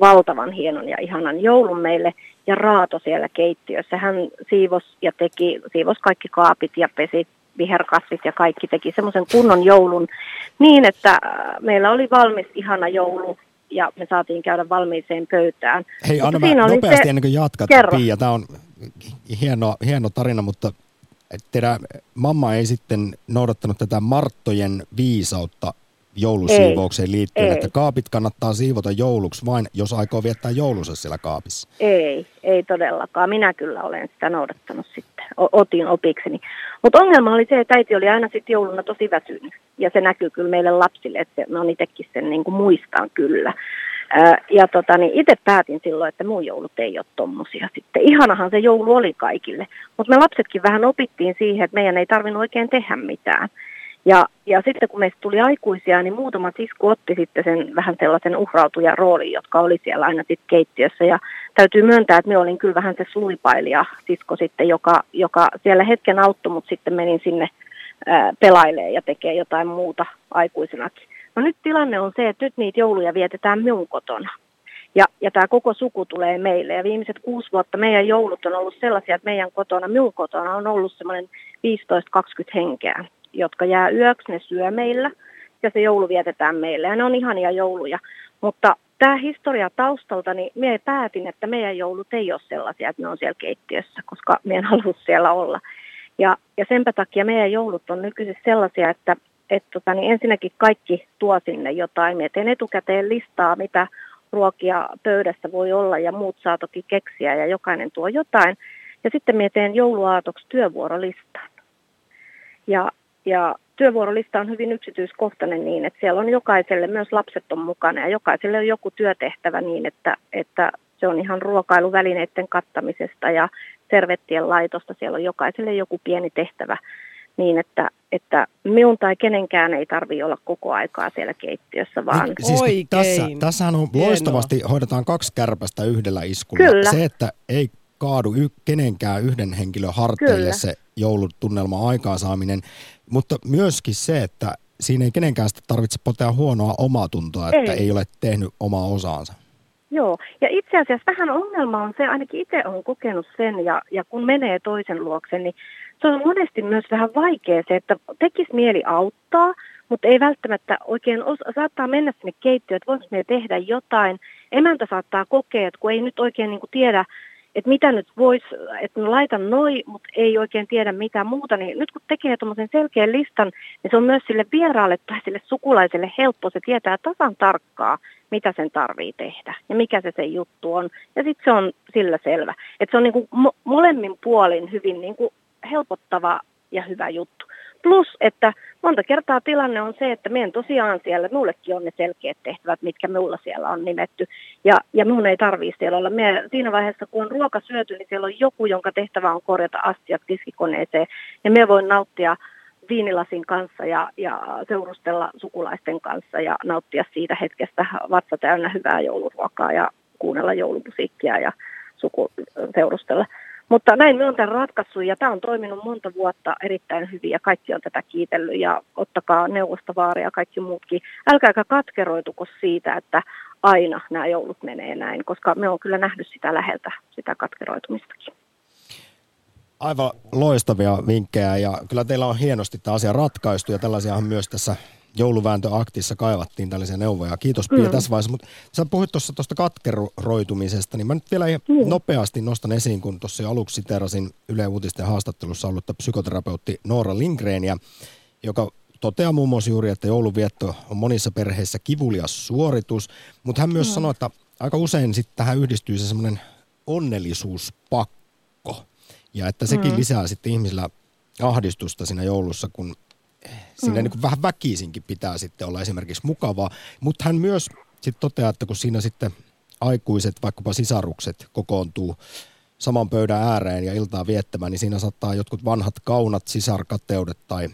[0.00, 2.14] valtavan hienon ja ihanan joulun meille
[2.46, 3.96] ja raato siellä keittiössä.
[3.96, 4.14] Hän
[4.50, 7.26] siivos ja teki, siivos kaikki kaapit ja pesi
[7.58, 10.06] viherkasvit ja kaikki teki semmoisen kunnon joulun
[10.58, 11.18] niin, että
[11.60, 13.38] meillä oli valmis ihana joulu
[13.70, 15.84] ja me saatiin käydä valmiiseen pöytään.
[16.08, 17.08] Hei Anna, mä nopeasti se...
[17.08, 17.98] ennen kuin jatkat, Kerro.
[17.98, 18.44] Pia, tämä on
[19.40, 20.72] hieno, hieno tarina, mutta
[21.50, 21.78] teidän
[22.14, 25.74] mamma ei sitten noudattanut tätä Marttojen viisautta
[26.16, 27.52] joulusiivoukseen liittyen, ei.
[27.52, 31.68] että kaapit kannattaa siivota jouluksi vain, jos aikoo viettää joulunsa siellä kaapissa?
[31.80, 33.28] Ei, ei todellakaan.
[33.28, 35.24] Minä kyllä olen sitä noudattanut sitten.
[35.36, 36.40] O- otin opikseni.
[36.82, 39.54] Mutta ongelma oli se, että äiti oli aina sitten jouluna tosi väsynyt.
[39.78, 43.54] Ja se näkyy kyllä meille lapsille, että se, on itsekin sen niin kuin muistan kyllä.
[44.50, 48.02] Ja tota, niin itse päätin silloin, että mun joulut ei ole tommosia sitten.
[48.02, 49.66] Ihanahan se joulu oli kaikille.
[49.96, 53.48] Mutta me lapsetkin vähän opittiin siihen, että meidän ei tarvinnut oikein tehdä mitään.
[54.04, 58.36] Ja, ja sitten kun meistä tuli aikuisia, niin muutama sisku otti sitten sen vähän sellaisen
[58.36, 61.04] uhrautujan roolin, jotka oli siellä aina sitten keittiössä.
[61.04, 61.18] Ja
[61.54, 66.18] täytyy myöntää, että me olin kyllä vähän se sluipailija sisko sitten, joka, joka siellä hetken
[66.18, 67.48] auttoi, mutta sitten menin sinne
[68.40, 71.08] pelailee ja tekee jotain muuta aikuisenakin.
[71.38, 74.30] No nyt tilanne on se, että nyt niitä jouluja vietetään minun kotona.
[74.94, 76.72] Ja, ja tämä koko suku tulee meille.
[76.72, 80.66] Ja viimeiset kuusi vuotta meidän joulut on ollut sellaisia, että meidän kotona, minun kotona on
[80.66, 81.28] ollut semmoinen 15-20
[82.54, 85.10] henkeä jotka jää yöksi, ne syö meillä
[85.62, 87.98] ja se joulu vietetään meille ja ne on ihania jouluja.
[88.40, 93.08] Mutta tämä historia taustalta, niin minä päätin, että meidän joulut ei ole sellaisia, että ne
[93.08, 95.60] on siellä keittiössä, koska minä en halua siellä olla.
[96.18, 99.16] Ja, ja senpä takia meidän joulut on nykyisin sellaisia, että
[99.50, 102.16] et tota, niin ensinnäkin kaikki tuo sinne jotain.
[102.16, 103.86] Minä teen etukäteen listaa, mitä
[104.32, 108.56] ruokia pöydässä voi olla ja muut saa toki keksiä ja jokainen tuo jotain.
[109.04, 111.48] Ja sitten minä teen jouluaatoksi työvuorolistan.
[112.66, 112.90] Ja
[113.24, 118.08] ja työvuorolista on hyvin yksityiskohtainen niin, että siellä on jokaiselle, myös lapset on mukana ja
[118.08, 123.48] jokaiselle on joku työtehtävä niin, että, että se on ihan ruokailuvälineiden kattamisesta ja
[123.90, 124.94] servettien laitosta.
[124.98, 126.76] Siellä on jokaiselle joku pieni tehtävä
[127.38, 132.28] niin, että, että minun tai kenenkään ei tarvitse olla koko aikaa siellä keittiössä, vaan...
[132.40, 132.88] Siis Oikein.
[132.88, 134.70] Tässä, tässähän on loistavasti, Hienoa.
[134.70, 136.66] hoidetaan kaksi kärpästä yhdellä iskulla.
[136.66, 136.90] Kyllä.
[136.90, 140.52] Se, että ei kaadu y- kenenkään yhden henkilön harteille Kyllä.
[140.52, 142.60] se joulutunnelma aikaansaaminen,
[143.10, 147.78] mutta myöskin se, että siinä ei kenenkään sitä tarvitse potea huonoa omaa tuntoa, että ei.
[147.78, 149.34] ei ole tehnyt omaa osaansa.
[149.90, 154.04] Joo, ja itse asiassa vähän ongelma on se, ainakin itse olen kokenut sen, ja, ja
[154.04, 155.54] kun menee toisen luokse, niin
[156.00, 159.54] se on monesti myös vähän vaikea se, että tekisi mieli auttaa,
[159.88, 164.20] mutta ei välttämättä oikein osa, saattaa mennä sinne keittiöön, että voiko me tehdä jotain.
[164.52, 167.04] Emäntä saattaa kokea, että kun ei nyt oikein niin kuin tiedä,
[167.54, 168.46] että mitä nyt voisi,
[168.80, 173.12] että laitan noi, mutta ei oikein tiedä mitä muuta, niin nyt kun tekee tuommoisen selkeän
[173.12, 177.98] listan, niin se on myös sille vieraalle tai sille sukulaiselle helppo, se tietää tasan tarkkaa,
[178.30, 180.88] mitä sen tarvii tehdä ja mikä se se juttu on.
[181.16, 182.54] Ja sitten se on sillä selvä.
[182.80, 185.32] Että se on niinku mo- molemmin puolin hyvin niinku
[185.70, 186.40] helpottava
[186.70, 187.46] ja hyvä juttu.
[187.82, 188.52] Plus, että
[188.82, 193.08] monta kertaa tilanne on se, että meidän tosiaan siellä, minullekin on ne selkeät tehtävät, mitkä
[193.08, 194.26] minulla siellä on nimetty.
[194.64, 196.10] Ja, ja minun ei tarvitse siellä olla.
[196.10, 199.78] Me, siinä vaiheessa, kun on ruoka syöty, niin siellä on joku, jonka tehtävä on korjata
[199.78, 201.06] astiat tiskikoneeseen.
[201.44, 202.36] Ja me voin nauttia
[202.88, 209.72] viinilasin kanssa ja, ja seurustella sukulaisten kanssa ja nauttia siitä hetkestä vatsa täynnä hyvää jouluruokaa
[209.72, 209.88] ja
[210.18, 211.52] kuunnella joulumusiikkia ja
[211.96, 212.30] suku,
[212.74, 213.26] seurustella.
[213.68, 217.38] Mutta näin me on tämän ratkaissut ja tämä on toiminut monta vuotta erittäin hyvin ja
[217.40, 221.00] kaikki on tätä kiitellyt ja ottakaa neuvosta vaaria ja kaikki muutkin.
[221.32, 223.22] Älkääkä katkeroituko siitä, että
[223.62, 228.34] aina nämä joulut menee näin, koska me on kyllä nähnyt sitä läheltä, sitä katkeroitumistakin.
[229.80, 234.76] Aivan loistavia vinkkejä ja kyllä teillä on hienosti tämä asia ratkaistu ja tällaisiahan myös tässä
[235.16, 237.36] jouluvääntöaktissa kaivattiin tällaisia neuvoja.
[237.36, 237.90] Kiitos Pia mm.
[237.90, 238.46] tässä vaiheessa, mutta
[238.76, 241.88] sä puhuit tuossa tuosta katkeroitumisesta, niin mä nyt vielä mm.
[241.88, 247.76] nopeasti nostan esiin, kun tuossa jo aluksi siterasin Yle Uutisten haastattelussa ollutta psykoterapeutti Noora Lindgrenia,
[248.42, 253.08] joka toteaa muun muassa juuri, että jouluvietto on monissa perheissä kivulias suoritus,
[253.42, 253.94] mutta hän myös mm.
[253.94, 254.30] sanoi, että
[254.60, 256.40] aika usein sitten tähän yhdistyy se semmoinen
[256.86, 258.84] onnellisuuspakko.
[259.34, 259.96] Ja että sekin mm.
[259.96, 260.88] lisää sitten ihmisillä
[261.42, 262.94] ahdistusta siinä joulussa, kun
[263.74, 264.02] siinä mm.
[264.02, 266.70] niin kuin vähän väkisinkin pitää sitten olla esimerkiksi mukavaa.
[267.00, 267.68] Mutta hän myös
[268.00, 269.30] sitten toteaa, että kun siinä sitten
[269.80, 272.16] aikuiset, vaikkapa sisarukset kokoontuu
[272.78, 277.68] saman pöydän ääreen ja iltaa viettämään, niin siinä saattaa jotkut vanhat kaunat, sisarkateudet tai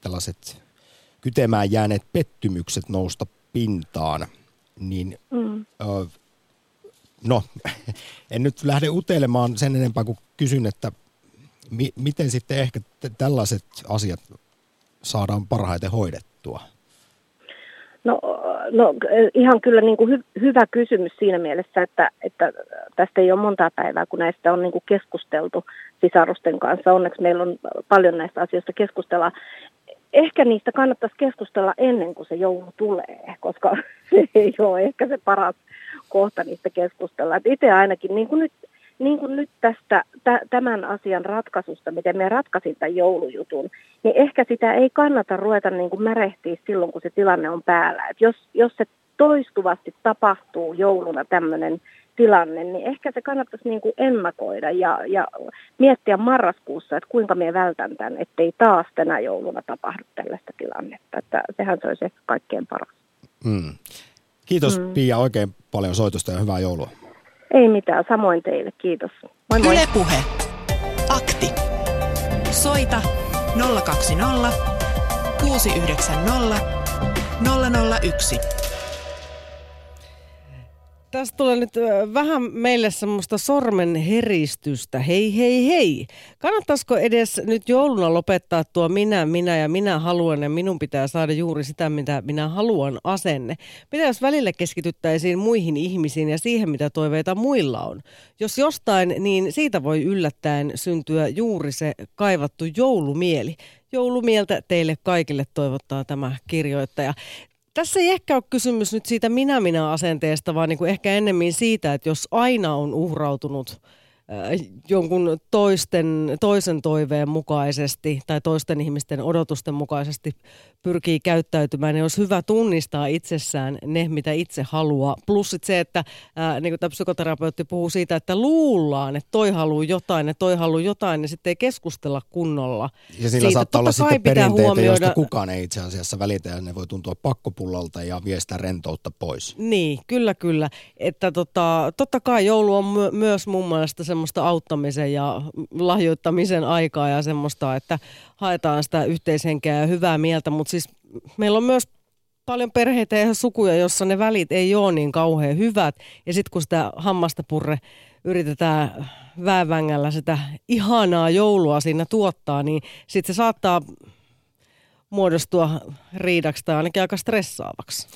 [0.00, 0.62] tällaiset
[1.20, 4.26] kytemään jääneet pettymykset nousta pintaan.
[4.78, 5.66] Niin mm.
[5.80, 6.06] ö,
[7.24, 7.42] no,
[8.30, 10.92] en nyt lähde utelemaan sen enempää kuin kysyn, että
[11.70, 14.20] mi- miten sitten ehkä t- tällaiset asiat
[15.06, 16.60] saadaan parhaiten hoidettua?
[18.04, 18.20] No,
[18.70, 18.94] no
[19.34, 22.52] ihan kyllä niin kuin hy- hyvä kysymys siinä mielessä, että, että
[22.96, 25.64] tästä ei ole monta päivää, kun näistä on niin kuin keskusteltu
[26.00, 26.92] sisarusten kanssa.
[26.92, 29.32] Onneksi meillä on paljon näistä asioista keskustella.
[30.12, 33.70] Ehkä niistä kannattaisi keskustella ennen kuin se joulu tulee, koska
[34.10, 35.56] se ei ole ehkä se paras
[36.08, 37.40] kohta niistä keskustella.
[37.44, 38.52] itse ainakin, niin kuin nyt
[38.98, 43.70] niin kuin nyt tästä t- tämän asian ratkaisusta, miten me ratkaisin tämän joulujutun,
[44.02, 48.08] niin ehkä sitä ei kannata ruveta niin kuin märehtiä silloin, kun se tilanne on päällä.
[48.08, 48.84] Et jos, jos se
[49.16, 51.80] toistuvasti tapahtuu jouluna tämmöinen
[52.16, 55.26] tilanne, niin ehkä se kannattaisi niin kuin ennakoida ja, ja
[55.78, 61.18] miettiä marraskuussa, että kuinka me vältän tämän, ettei taas tänä jouluna tapahdu tällaista tilannetta.
[61.18, 62.88] Että sehän se olisi ehkä kaikkein paras.
[63.44, 63.72] Mm.
[64.46, 64.94] Kiitos mm.
[64.94, 67.05] Pia oikein paljon soitosta ja hyvää joulua.
[67.54, 69.10] Ei mitään, samoin teille, kiitos.
[69.50, 69.72] Moi moi.
[69.72, 70.16] Yle Puhe.
[71.08, 71.50] Akti.
[72.50, 73.02] Soita
[73.84, 74.52] 020
[75.40, 76.56] 690
[78.02, 78.65] 001.
[81.16, 81.70] Tästä tulee nyt
[82.14, 84.98] vähän meille semmoista sormen heristystä.
[84.98, 86.06] Hei, hei, hei.
[86.38, 91.32] Kannattaisiko edes nyt jouluna lopettaa tuo minä, minä ja minä haluan ja minun pitää saada
[91.32, 93.54] juuri sitä, mitä minä haluan asenne?
[93.92, 98.00] Mitä jos välillä keskityttäisiin muihin ihmisiin ja siihen, mitä toiveita muilla on?
[98.40, 103.56] Jos jostain, niin siitä voi yllättäen syntyä juuri se kaivattu joulumieli.
[103.92, 107.14] Joulumieltä teille kaikille toivottaa tämä kirjoittaja
[107.76, 112.08] tässä ei ehkä ole kysymys nyt siitä minä-minä-asenteesta, vaan niin kuin ehkä ennemmin siitä, että
[112.08, 113.80] jos aina on uhrautunut
[114.88, 120.30] jonkun toisten, toisen toiveen mukaisesti tai toisten ihmisten odotusten mukaisesti
[120.82, 125.16] pyrkii käyttäytymään, niin olisi hyvä tunnistaa itsessään ne, mitä itse haluaa.
[125.26, 126.04] Plus sit se, että
[126.36, 130.34] ää, äh, niin kuin tämä psykoterapeutti puhuu siitä, että luullaan, että toi haluaa jotain ja
[130.34, 132.90] toi haluaa jotain, niin sitten ei keskustella kunnolla.
[133.18, 133.50] Ja sillä siitä.
[133.50, 134.90] saattaa olla sitten perinteitä, huomioida...
[134.90, 139.58] joista kukaan ei itse asiassa välitä ja ne voi tuntua pakkopullalta ja viestää rentoutta pois.
[139.58, 140.70] Niin, kyllä, kyllä.
[140.96, 146.64] Että tota, totta kai joulu on my- myös mun mielestä se semmoista auttamisen ja lahjoittamisen
[146.64, 147.98] aikaa ja semmoista, että
[148.36, 150.88] haetaan sitä yhteishenkeä ja hyvää mieltä, mutta siis
[151.36, 151.88] meillä on myös
[152.46, 155.96] paljon perheitä ja sukuja, jossa ne välit ei ole niin kauhean hyvät.
[156.26, 157.78] Ja sitten kun sitä hammasta purre
[158.24, 159.10] yritetään
[159.44, 160.38] vävängällä sitä
[160.68, 163.82] ihanaa joulua siinä tuottaa, niin sitten se saattaa
[165.10, 165.80] muodostua
[166.14, 168.08] riidaksi tai ainakin aika stressaavaksi.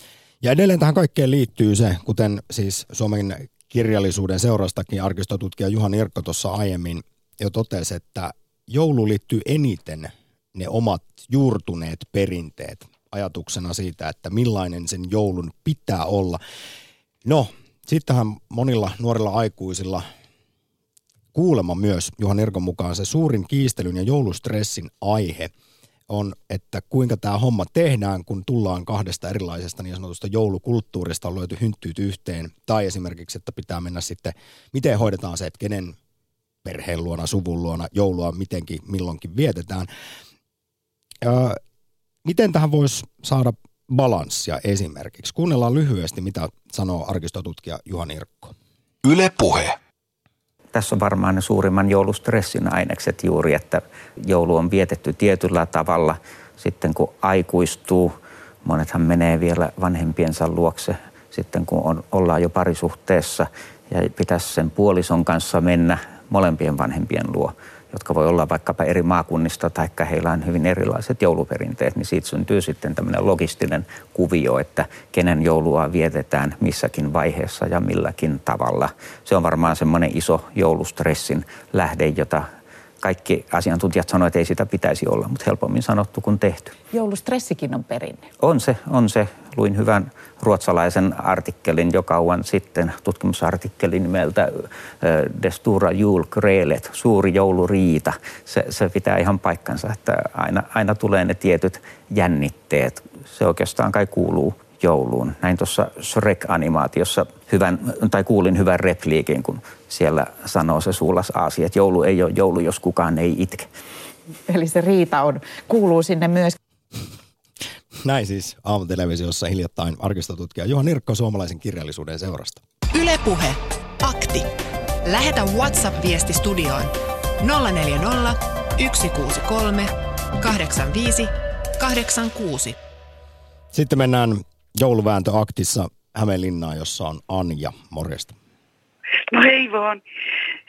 [0.43, 6.53] Ja edelleen tähän kaikkeen liittyy se, kuten siis Suomen kirjallisuuden seurastakin arkistotutkija Juhan Irkko tuossa
[6.53, 7.01] aiemmin
[7.41, 8.31] jo totesi, että
[8.67, 10.13] joulu liittyy eniten
[10.57, 16.39] ne omat juurtuneet perinteet ajatuksena siitä, että millainen sen joulun pitää olla.
[17.27, 17.47] No,
[17.87, 20.03] sittenhän monilla nuorilla aikuisilla
[21.33, 25.51] kuulemma myös Juhan Irkon mukaan se suurin kiistelyn ja joulustressin aihe–
[26.11, 31.59] on, että kuinka tämä homma tehdään, kun tullaan kahdesta erilaisesta niin sanotusta joulukulttuurista, on löyty
[31.61, 32.51] hynttyyt yhteen.
[32.67, 34.33] Tai esimerkiksi, että pitää mennä sitten,
[34.73, 35.95] miten hoidetaan se, että kenen
[36.63, 39.87] perheen luona, suvun luona joulua mitenkin milloinkin vietetään.
[41.25, 41.33] Öö,
[42.25, 43.53] miten tähän voisi saada
[43.97, 45.35] balanssia esimerkiksi?
[45.35, 48.55] Kuunnellaan lyhyesti, mitä sanoo arkistotutkija Juhan Irkko.
[49.09, 49.79] Yle Puhe
[50.73, 53.83] tässä on varmaan ne suurimman joulustressin ainekset juuri, että
[54.27, 56.17] joulu on vietetty tietyllä tavalla.
[56.57, 58.13] Sitten kun aikuistuu,
[58.65, 60.97] monethan menee vielä vanhempiensa luokse
[61.31, 63.47] sitten kun on, ollaan jo parisuhteessa
[63.91, 65.99] ja pitäisi sen puolison kanssa mennä
[66.31, 67.53] molempien vanhempien luo
[67.93, 72.61] jotka voi olla vaikkapa eri maakunnista tai heillä on hyvin erilaiset jouluperinteet, niin siitä syntyy
[72.61, 78.89] sitten tämmöinen logistinen kuvio, että kenen joulua vietetään missäkin vaiheessa ja milläkin tavalla.
[79.25, 82.43] Se on varmaan semmoinen iso joulustressin lähde, jota
[83.01, 86.73] kaikki asiantuntijat sanoivat, että ei sitä pitäisi olla, mutta helpommin sanottu kuin tehty.
[86.93, 88.29] Joulustressikin on perinne.
[88.43, 89.29] On se, on se.
[89.57, 90.13] Luin hyvän
[90.43, 94.53] ruotsalaisen artikkelin jo kauan sitten, tutkimusartikkelin nimeltä
[95.43, 98.13] Destura julkreelet, suuri jouluriita.
[98.45, 103.03] Se, se pitää ihan paikkansa, että aina, aina tulee ne tietyt jännitteet.
[103.25, 105.33] Se oikeastaan kai kuuluu jouluun.
[105.43, 107.79] Näin tuossa Shrek-animaatiossa hyvän,
[108.11, 112.61] tai kuulin hyvän repliikin, kun siellä sanoo se suulas Aasi, että joulu ei ole joulu,
[112.61, 113.67] jos kukaan ei itke.
[114.55, 116.57] Eli se riita on, kuuluu sinne myös.
[118.05, 122.63] Näin siis aamutelevisiossa hiljattain arkistotutkija Juha Nirkko suomalaisen kirjallisuuden seurasta.
[123.03, 123.55] Ylepuhe
[124.03, 124.43] Akti.
[125.07, 126.83] Lähetä WhatsApp-viesti studioon
[127.73, 128.35] 040
[128.93, 129.87] 163
[130.43, 131.27] 85
[131.81, 132.75] 86.
[133.73, 134.31] Sitten mennään
[134.81, 137.73] jouluvääntöaktissa Hämeenlinnaan, jossa on Anja.
[137.91, 138.35] Morjesta.
[139.33, 140.03] No hei vaan.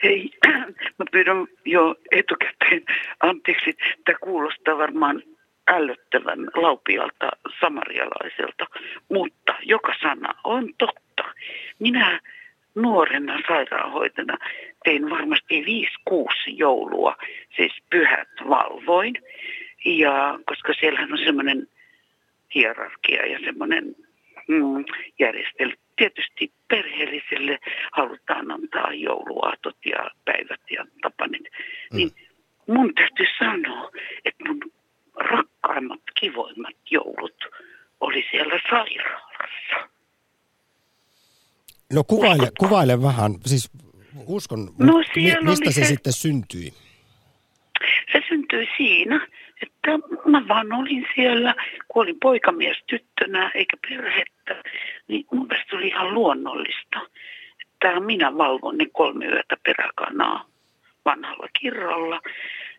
[0.02, 0.30] Hei,
[0.98, 2.82] mä pyydän jo etukäteen
[3.20, 3.76] anteeksi.
[4.04, 5.22] Tämä kuulostaa varmaan
[5.68, 8.66] ällöttävän laupialta samarialaiselta,
[9.08, 11.24] mutta joka sana on totta.
[11.78, 12.20] Minä
[12.74, 14.38] nuorena sairaanhoitajana
[14.84, 16.14] tein varmasti 5-6
[16.46, 17.16] joulua,
[17.56, 19.14] siis pyhät valvoin.
[19.84, 21.68] Ja koska siellähän on semmoinen
[22.54, 23.96] hierarkia ja semmoinen
[24.48, 24.84] mm,
[25.18, 25.72] järjestely.
[25.96, 27.58] Tietysti perheelliselle
[27.92, 31.42] halutaan antaa jouluaatot ja päivät ja tapanit.
[31.42, 31.96] Mm.
[31.96, 32.10] Niin
[32.66, 33.90] mun täytyy sanoa,
[34.24, 34.72] että mun
[35.14, 37.44] rakkaimmat, kivoimmat joulut
[38.00, 39.88] oli siellä sairaalassa.
[41.92, 43.70] No kuvaile, kuvaile vähän, siis
[44.26, 46.72] uskon, no, mi, mistä se, se sitten syntyi?
[48.12, 49.28] Se syntyi siinä,
[49.62, 49.90] että
[50.24, 51.54] mä vaan olin siellä,
[51.88, 54.70] kun olin poikamies tyttönä eikä perhettä,
[55.08, 57.00] niin mun mielestä oli ihan luonnollista,
[57.62, 60.46] että minä valvon ne kolme yötä peräkanaa
[61.04, 62.20] vanhalla kirralla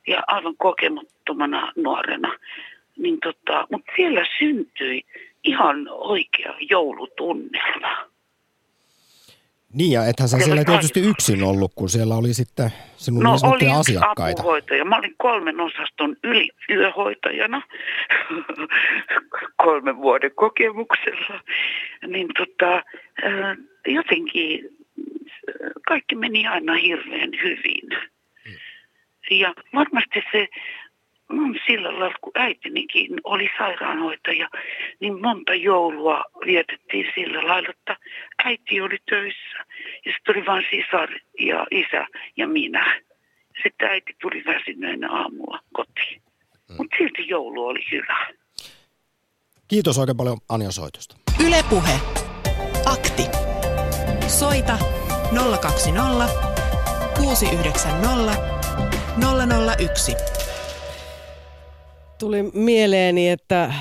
[0.08, 2.34] ja aivan kokemattomana nuorena.
[2.98, 5.02] Niin tota, mutta siellä syntyi
[5.44, 8.14] ihan oikea joulutunnelma.
[9.74, 13.54] Niin ja ethän sä siellä tietysti yksin ollut, kun siellä oli sitten sinun no, niin
[13.54, 14.42] oli asiakkaita.
[14.42, 14.86] apuhoitaja.
[14.86, 17.62] Mä olin kolmen osaston yliyöhoitajana
[19.64, 21.40] kolmen vuoden kokemuksella.
[22.08, 22.84] Niin tota,
[23.88, 24.70] jotenkin
[25.88, 27.90] kaikki meni aina hirveän hyvin.
[29.32, 30.48] Ja varmasti se
[31.32, 34.50] mun sillä lailla, kun äitinikin oli sairaanhoitaja,
[35.00, 37.98] niin monta joulua vietettiin sillä lailla, että
[38.46, 39.58] äiti oli töissä
[40.06, 41.10] ja sitten oli vain sisar
[41.40, 42.08] ja isä
[42.38, 43.02] ja minä.
[43.64, 46.22] Sitten äiti tuli väsyneenä aamulla kotiin.
[46.68, 46.78] Hmm.
[46.78, 48.28] Mutta silti joulu oli hyvä.
[49.68, 51.16] Kiitos oikein paljon Anja soitosta.
[51.48, 51.94] Ylepuhe.
[52.86, 53.24] Akti.
[54.28, 54.78] Soita
[55.62, 56.28] 020
[57.18, 58.63] 690
[59.18, 60.16] 001
[62.20, 63.74] tuli mieleeni, että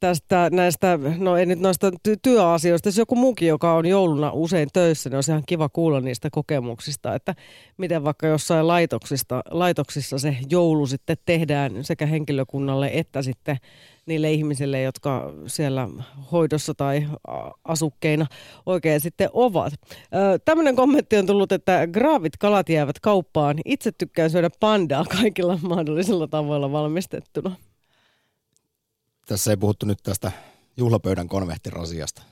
[0.00, 4.68] tästä näistä, no ei nyt noista ty- työasioista, jos joku muukin, joka on jouluna usein
[4.72, 7.34] töissä, niin on ihan kiva kuulla niistä kokemuksista, että
[7.76, 13.56] miten vaikka jossain laitoksista, laitoksissa se joulu sitten tehdään sekä henkilökunnalle että sitten
[14.06, 15.88] niille ihmisille, jotka siellä
[16.32, 17.08] hoidossa tai
[17.64, 18.26] asukkeina
[18.66, 19.72] oikein sitten ovat.
[20.44, 23.56] Tämmöinen kommentti on tullut, että graavit kalat jäävät kauppaan.
[23.64, 27.56] Itse tykkään syödä pandaa kaikilla mahdollisilla tavoilla valmistettuna.
[29.26, 30.32] Tässä ei puhuttu nyt tästä
[30.76, 32.22] juhlapöydän konvehtirasiasta,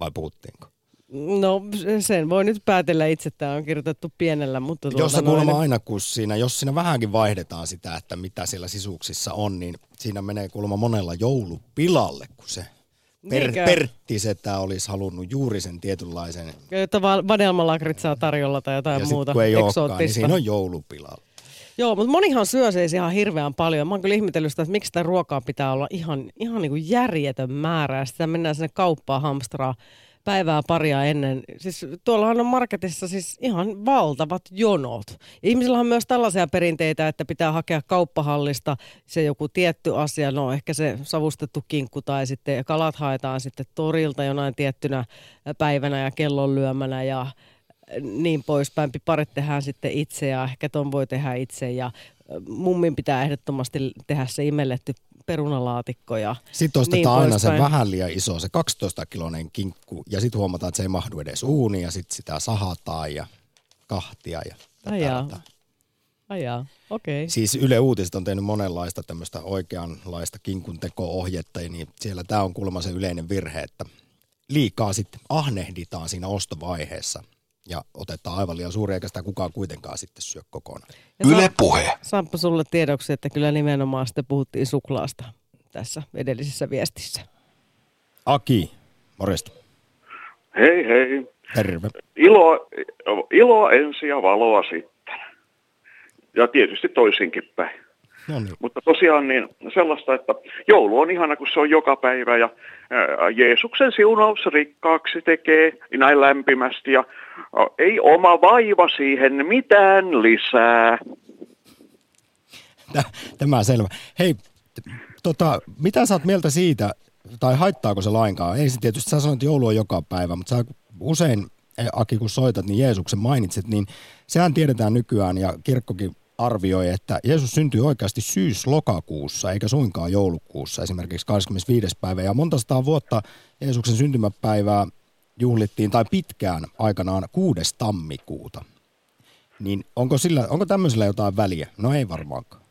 [0.00, 0.69] vai puhuttiinko?
[1.12, 1.62] No
[2.00, 4.90] sen voi nyt päätellä itse, tämä on kirjoitettu pienellä, mutta...
[4.90, 5.60] Tuota Jossa kuulemma noin...
[5.60, 10.22] aina, kun siinä, jos siinä vähänkin vaihdetaan sitä, että mitä siellä sisuksissa on, niin siinä
[10.22, 12.64] menee kuulemma monella joulupilalle, kun se
[13.30, 16.54] per, Pertti Setä olisi halunnut juuri sen tietynlaisen...
[16.70, 21.22] Että vadelmalakritsaa tarjolla tai jotain ja muuta kun ei olekaan, niin siinä on joulupilalla.
[21.78, 23.88] Joo, mutta monihan syö se ihan hirveän paljon.
[23.88, 26.88] Mä oon kyllä ihmetellyt sitä, että miksi sitä ruokaa pitää olla ihan, ihan niin kuin
[26.88, 27.98] järjetön määrä.
[27.98, 29.74] Ja sitten mennään sinne kauppaan hamstraa
[30.24, 31.42] päivää paria ennen.
[31.56, 35.06] Siis tuollahan on marketissa siis ihan valtavat jonot.
[35.42, 40.74] Ihmisillä on myös tällaisia perinteitä, että pitää hakea kauppahallista se joku tietty asia, no ehkä
[40.74, 45.04] se savustettu kinkku tai sitten kalat haetaan sitten torilta jonain tiettynä
[45.58, 47.26] päivänä ja kellon lyömänä ja
[48.00, 48.92] niin poispäin.
[48.92, 51.90] Piparit tehdään sitten itse ja ehkä ton voi tehdä itse ja
[52.48, 54.92] mummin pitää ehdottomasti tehdä se imelletty
[55.26, 60.38] perunalaatikko ja Sitten ostetaan niin aina se vähän liian iso, se 12-kiloinen kinkku ja sitten
[60.38, 63.26] huomataan, että se ei mahdu edes uuniin ja sitten sitä sahataan ja
[63.86, 64.54] kahtia ja
[64.86, 65.28] Ajaa.
[66.28, 67.24] Ajaa, okei.
[67.24, 67.30] Okay.
[67.30, 72.82] Siis Yle Uutiset on tehnyt monenlaista tämmöistä oikeanlaista kinkun teko-ohjetta, niin siellä tämä on kuulemma
[72.82, 73.84] se yleinen virhe, että
[74.48, 77.22] liikaa sitten ahnehditaan siinä ostovaiheessa
[77.68, 80.92] ja otetaan aivan liian suuri, eikä sitä kukaan kuitenkaan sitten syö kokonaan.
[81.28, 81.98] Yle Puhe.
[82.02, 85.24] Samppa sulle tiedoksi, että kyllä nimenomaan sitten puhuttiin suklaasta
[85.72, 87.20] tässä edellisessä viestissä.
[88.26, 88.70] Aki,
[89.18, 89.52] morjesta.
[90.56, 91.26] Hei hei.
[91.54, 91.88] Terve.
[92.16, 92.68] Ilo,
[93.30, 95.14] iloa ensin ja valoa sitten.
[96.36, 97.80] Ja tietysti toisinkin päin.
[98.28, 98.54] No niin.
[98.58, 100.34] Mutta tosiaan niin sellaista, että
[100.68, 102.50] joulu on ihana, kun se on joka päivä ja
[102.90, 107.04] ää, Jeesuksen siunaus rikkaaksi tekee näin lämpimästi ja
[107.56, 110.98] ää, ei oma vaiva siihen mitään lisää.
[113.38, 113.88] Tämä selvä.
[114.18, 114.34] Hei,
[115.22, 116.90] tota, mitä sä oot mieltä siitä,
[117.40, 118.58] tai haittaako se lainkaan?
[118.58, 120.64] Ei se tietysti, sä sanoit, että joulu on joka päivä, mutta sä
[121.00, 121.46] usein,
[121.92, 123.86] Aki, kun soitat, niin Jeesuksen mainitset, niin
[124.26, 126.10] sehän tiedetään nykyään, ja kirkkokin
[126.40, 131.96] arvioi, että Jeesus syntyi oikeasti syys-lokakuussa, eikä suinkaan joulukuussa, esimerkiksi 25.
[132.00, 132.22] päivä.
[132.22, 133.22] Ja monta sataa vuotta
[133.60, 134.86] Jeesuksen syntymäpäivää
[135.40, 137.74] juhlittiin, tai pitkään aikanaan 6.
[137.78, 138.64] tammikuuta.
[139.60, 141.68] Niin onko, sillä, onko tämmöisellä jotain väliä?
[141.78, 142.62] No ei varmaankaan.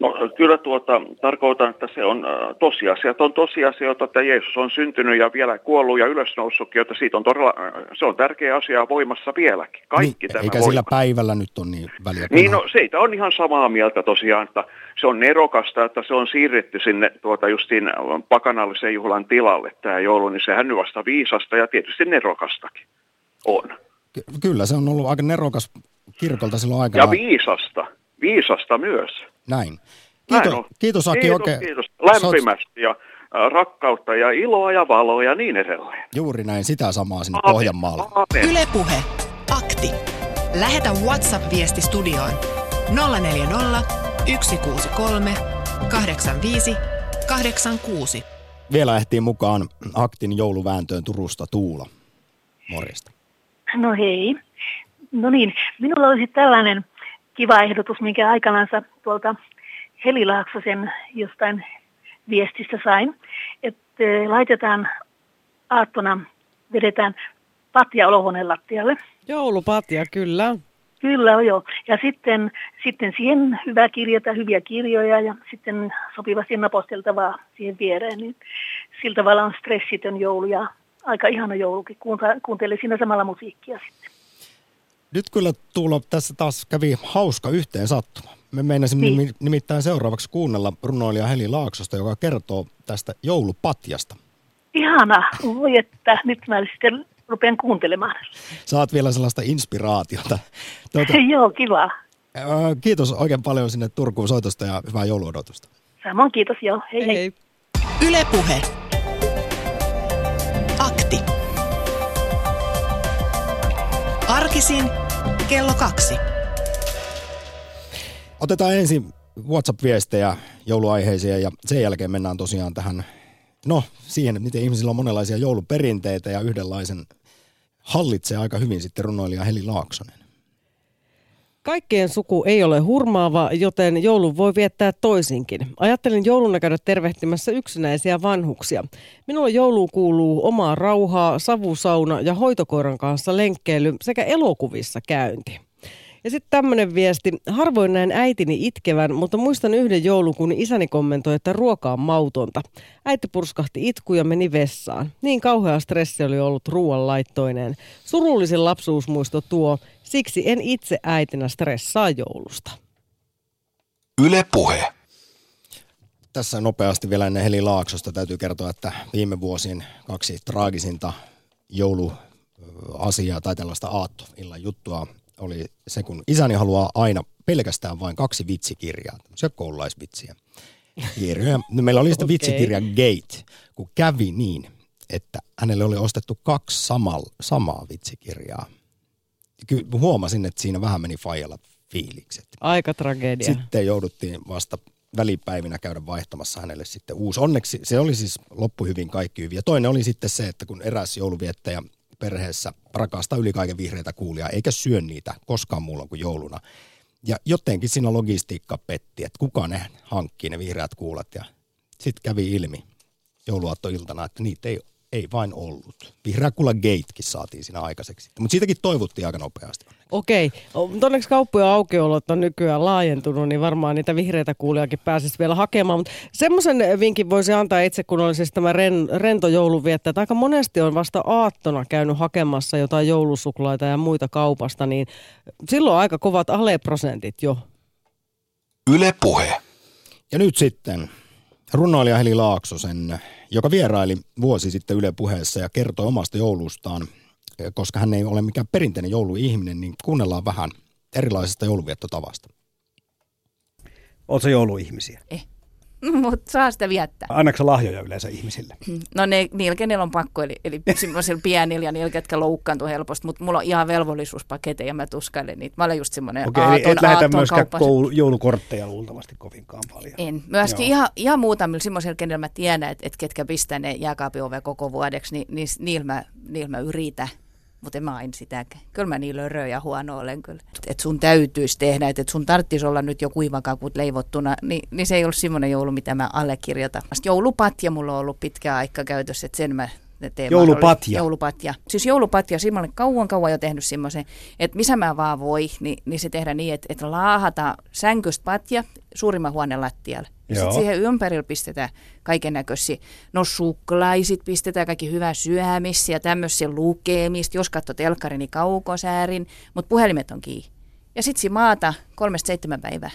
[0.00, 3.14] No kyllä tuota, tarkoitan, että se on äh, tosiasia.
[3.18, 7.54] On tosiasia, että Jeesus on syntynyt ja vielä kuollut ja ylösnoussutkin, että siitä on todella,
[7.58, 9.82] äh, se on tärkeä asia voimassa vieläkin.
[9.88, 10.70] Kaikki niin, tämä eikä voima.
[10.70, 12.26] sillä päivällä nyt on niin väliä.
[12.30, 14.64] Niin, no siitä on ihan samaa mieltä tosiaan, että
[15.00, 17.90] se on nerokasta, että se on siirretty sinne tuota justiin
[18.28, 22.86] pakanallisen juhlan tilalle tämä joulu, niin sehän nyt vasta viisasta ja tietysti nerokastakin
[23.46, 23.62] on.
[24.12, 25.70] Ky- kyllä, se on ollut aika nerokas
[26.20, 27.04] kirkolta silloin aikana.
[27.04, 27.86] Ja viisasta,
[28.20, 29.10] viisasta myös.
[29.48, 29.78] Näin.
[30.30, 30.64] Näin Kiitos, on.
[30.78, 31.60] kiitos Aki kiitos, oikein.
[31.60, 32.96] Kiitos, lämpimästi ja
[33.52, 36.04] rakkautta ja iloa ja valoa ja niin edelleen.
[36.14, 37.54] Juuri näin, sitä samaa sinne Aamen.
[37.54, 38.04] Pohjanmaalle.
[38.50, 39.02] Yle Puhe.
[39.58, 39.90] Akti.
[40.60, 42.30] Lähetä WhatsApp-viesti studioon
[43.20, 43.82] 040
[44.42, 45.30] 163
[45.90, 46.76] 85
[47.28, 48.24] 86.
[48.72, 51.86] Vielä ehtii mukaan Aktin jouluvääntöön Turusta Tuula.
[52.70, 53.12] Morjesta.
[53.74, 54.34] No hei.
[55.12, 56.84] No niin, minulla olisi tällainen
[57.34, 59.34] kiva ehdotus, minkä aikanansa tuolta
[60.04, 61.64] Heli Laaksosen jostain
[62.28, 63.16] viestistä sain,
[63.62, 64.88] että laitetaan
[65.70, 66.20] aattona,
[66.72, 67.14] vedetään
[67.72, 68.96] patja olohuoneen lattialle.
[69.28, 70.56] Joulupatja, kyllä.
[71.00, 71.62] Kyllä joo.
[71.88, 72.50] Ja sitten,
[72.84, 78.18] sitten siihen hyvä kirjata hyviä kirjoja ja sitten sopivasti naposteltavaa siihen viereen.
[78.18, 78.36] Niin
[79.02, 80.66] sillä tavalla on stressitön joulu ja
[81.04, 81.96] aika ihana joulukin.
[82.00, 84.19] Kuunta- Kuuntele siinä samalla musiikkia sitten.
[85.14, 88.30] Nyt kyllä Tuula tässä taas kävi hauska yhteen sattuma.
[88.50, 89.34] Me meinasimme Niin.
[89.40, 94.16] nimittäin seuraavaksi kuunnella runoilija Heli Laaksosta, joka kertoo tästä joulupatjasta.
[94.74, 95.30] Ihana.
[95.44, 98.14] Voi että nyt mä sitten rupean kuuntelemaan.
[98.66, 100.38] Saat vielä sellaista inspiraatiota.
[100.92, 101.90] Tuota, Joo, kiva.
[102.80, 105.68] kiitos oikein paljon sinne Turkuun soitosta ja hyvää jouluodotusta.
[106.02, 106.80] Samoin kiitos, joo.
[106.92, 107.16] Hei hei.
[107.16, 107.32] hei.
[108.08, 108.62] Yle Puhe.
[110.78, 111.16] Akti.
[114.28, 114.84] Arkisin
[115.50, 116.14] kello kaksi.
[118.40, 119.12] Otetaan ensin
[119.48, 120.36] WhatsApp-viestejä
[120.66, 123.04] jouluaiheisiin ja sen jälkeen mennään tosiaan tähän,
[123.66, 127.06] no siihen, miten ihmisillä on monenlaisia jouluperinteitä ja yhdenlaisen
[127.78, 130.19] hallitsee aika hyvin sitten runoilija Heli Laaksonen.
[131.62, 135.60] Kaikkien suku ei ole hurmaava, joten joulun voi viettää toisinkin.
[135.76, 138.84] Ajattelin jouluna käydä tervehtimässä yksinäisiä vanhuksia.
[139.26, 145.69] Minulla jouluun kuuluu omaa rauhaa, savusauna ja hoitokoiran kanssa lenkkeily sekä elokuvissa käynti.
[146.24, 147.30] Ja sitten tämmöinen viesti.
[147.50, 152.60] Harvoin näin äitini itkevän, mutta muistan yhden joulun, kun isäni kommentoi, että ruoka on mautonta.
[153.04, 155.12] Äiti purskahti itku ja meni vessaan.
[155.22, 157.76] Niin kauhea stressi oli ollut ruoanlaittoineen.
[158.04, 162.70] Surullisin lapsuusmuisto tuo, siksi en itse äitinä stressaa joulusta.
[164.22, 164.92] Yle Puhe.
[166.32, 171.12] Tässä nopeasti vielä ennen Heli Laaksosta täytyy kertoa, että viime vuosien kaksi traagisinta
[171.68, 175.06] jouluasiaa tai tällaista aattoillan juttua
[175.40, 180.34] oli se, kun isäni haluaa aina pelkästään vain kaksi vitsikirjaa, tämmöisiä koululaisvitsiä.
[181.14, 181.60] Kirjoja.
[181.70, 182.32] No, Meillä oli sitten Okei.
[182.34, 184.68] vitsikirja Gate, kun kävi niin,
[185.10, 188.66] että hänelle oli ostettu kaksi samal, samaa vitsikirjaa.
[189.66, 191.58] Kyllä huomasin, että siinä vähän meni Fajalla
[191.92, 192.48] fiilikset.
[192.60, 193.46] Aika tragedia.
[193.46, 194.78] Sitten jouduttiin vasta
[195.16, 197.40] välipäivinä käydä vaihtamassa hänelle sitten uusi.
[197.40, 199.56] Onneksi se oli siis loppu hyvin kaikki hyvin.
[199.56, 201.82] Ja toinen oli sitten se, että kun eräs jouluviettäjä
[202.20, 206.60] perheessä rakastaa yli kaiken vihreitä kuulia, eikä syö niitä koskaan muulla kuin jouluna.
[207.22, 211.28] Ja jotenkin siinä logistiikka petti, että kuka ne hankkii ne vihreät kuulat.
[211.34, 211.44] Ja
[212.00, 212.84] sitten kävi ilmi
[213.46, 214.80] jouluaattoiltana, että niitä ei
[215.12, 216.14] ei vain ollut.
[216.24, 219.86] Vihreä kulla gatekin saatiin siinä aikaiseksi, mutta siitäkin toivottiin aika nopeasti.
[220.10, 220.50] Okei,
[220.88, 225.98] mutta onneksi kauppojen aukiolot on nykyään laajentunut, niin varmaan niitä vihreitä kuulijakin pääsisi vielä hakemaan.
[225.98, 230.34] Mutta semmoisen vinkin voisi antaa itse, kun olisi siis tämä ren, rento jouluviettää, että aika
[230.34, 235.06] monesti on vasta aattona käynyt hakemassa jotain joulusuklaita ja muita kaupasta, niin
[235.68, 237.58] silloin aika kovat aleprosentit jo.
[238.94, 239.56] Yle Puhe.
[240.32, 241.10] Ja nyt sitten
[241.72, 247.08] runoilija Heli Laaksosen, joka vieraili vuosi sitten Yle Puheessa ja kertoi omasta joulustaan,
[247.74, 250.70] koska hän ei ole mikään perinteinen jouluihminen, niin kuunnellaan vähän
[251.16, 252.48] erilaisesta jouluviettotavasta.
[254.28, 255.20] Oletko jouluihmisiä?
[255.30, 255.46] Eh.
[256.12, 257.26] Mutta saa sitä viettää.
[257.30, 258.76] Annaksa lahjoja yleensä ihmisille?
[259.14, 263.26] No ne, niillä, kenellä on pakko, eli, eli semmoisilla pienillä ja niillä, ketkä loukkaantuu helposti,
[263.26, 265.74] mutta mulla on ihan velvollisuuspaketeja ja mä tuskailen niitä.
[265.76, 270.14] Mä olen just semmoinen Okei, aaton, eli et lähetä myöskään koulu, joulukortteja luultavasti kovinkaan paljon.
[270.18, 270.42] En.
[270.46, 270.96] Myöskin Joo.
[270.96, 274.92] ihan, ihan muutamilla semmoisilla, kenellä mä tiedän, että, että ketkä pistää ne jääkaapin ove koko
[274.92, 277.28] vuodeksi, niin, niin niillä, mä, niillä mä yritän.
[277.80, 278.84] Mutta en mä aina sitäkään.
[278.92, 280.60] Kyllä mä niin lörö ja huono olen kyllä.
[280.86, 285.16] Että sun täytyisi tehdä, että sun tarvitsisi olla nyt jo kuivakakut leivottuna, niin, niin se
[285.16, 287.02] ei ollut semmoinen joulu, mitä mä allekirjoitan.
[287.24, 289.88] Joulupatja mulla on ollut pitkä aika käytössä, että sen mä
[290.34, 291.18] teen Joulupatja?
[291.18, 291.74] Joulupatja.
[291.88, 294.24] Siis joulupatja, siinä mä olen kauan kauan jo tehnyt semmoisen,
[294.58, 298.84] että missä mä vaan voi, niin, niin se tehdään niin, että, että laahata sänkystä patja
[299.14, 300.28] suurimman huoneen lattialle.
[300.48, 301.88] Ja sitten siihen ympärillä pistetään
[302.22, 302.96] kaiken näköisiä,
[303.32, 307.56] no suklaisit pistetään, kaikki hyvää syömistä ja tämmöisiä lukemista.
[307.56, 310.70] Jos katsoo telkkari, niin kaukosäärin, mutta puhelimet on kiinni.
[311.14, 313.10] Ja sitten maata kolmesta seitsemän päivää.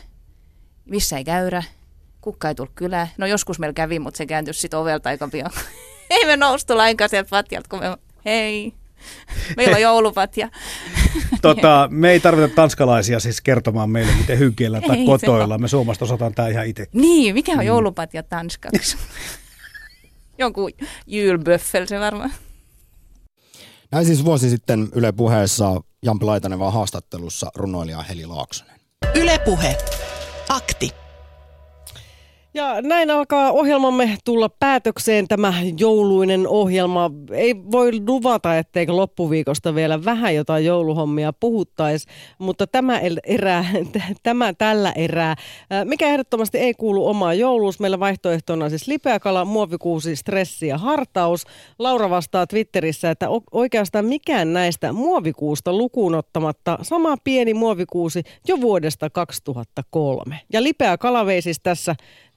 [0.86, 1.64] Missä ei käyrä,
[2.22, 3.08] kukka ei tullut kylään.
[3.18, 5.52] No joskus meillä kävi, mutta se kääntyi sitten ovelta aika pian.
[6.10, 8.74] ei me noustu lainkaan sieltä patjalta, kun me hei,
[9.58, 10.50] meillä on joulupatja.
[11.42, 15.58] Tota, me ei tarvita tanskalaisia siis kertomaan meille, miten hyggeillä tai Ei, kotoilla.
[15.58, 16.88] Me Suomesta osataan tämä ihan itse.
[16.94, 18.98] Niin, mikä on joulupatja tanskaksi?
[20.40, 20.72] Jonkun
[21.08, 22.32] jylböffel se varmaan.
[23.92, 28.76] Näin siis vuosi sitten Yle Puheessa Jampi Laitanen vaan haastattelussa runoilija Heli Laaksonen.
[29.16, 29.78] Yle Puhe.
[30.50, 31.05] Akti.
[32.56, 37.12] Ja näin alkaa ohjelmamme tulla päätökseen tämä jouluinen ohjelma.
[37.32, 42.08] Ei voi luvata, etteikö loppuviikosta vielä vähän jotain jouluhommia puhuttaisi,
[42.40, 43.66] mutta tämä erää,
[44.24, 45.36] tämä tällä erää.
[45.70, 47.80] Ää, Mikä ehdottomasti ei kuulu omaan jouluus.
[47.80, 51.46] Meillä vaihtoehtona siis lipeäkala, muovikuusi, stressi ja hartaus.
[51.80, 59.10] Laura vastaa Twitterissä, että oikeastaan mikään näistä muovikuusta lukuun ottamatta sama pieni muovikuusi jo vuodesta
[59.10, 60.40] 2003.
[60.54, 61.96] Ja lipeä kala vei siis tässä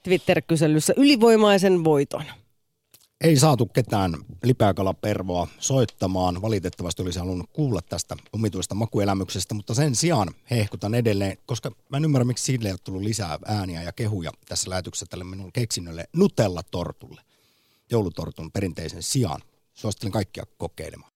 [0.08, 2.24] Twitter-kyselyssä ylivoimaisen voiton.
[3.20, 6.42] Ei saatu ketään lipeäkalapervoa soittamaan.
[6.42, 12.04] Valitettavasti olisi halunnut kuulla tästä omituista makuelämyksestä, mutta sen sijaan hehkutan edelleen, koska mä en
[12.04, 16.04] ymmärrä, miksi sille ei ole tullut lisää ääniä ja kehuja tässä lähetyksessä tälle minun keksinnölle
[16.16, 17.20] Nutella-tortulle.
[17.90, 19.40] Joulutortun perinteisen sijaan.
[19.74, 21.06] Suosittelen kaikkia kokeilemaan.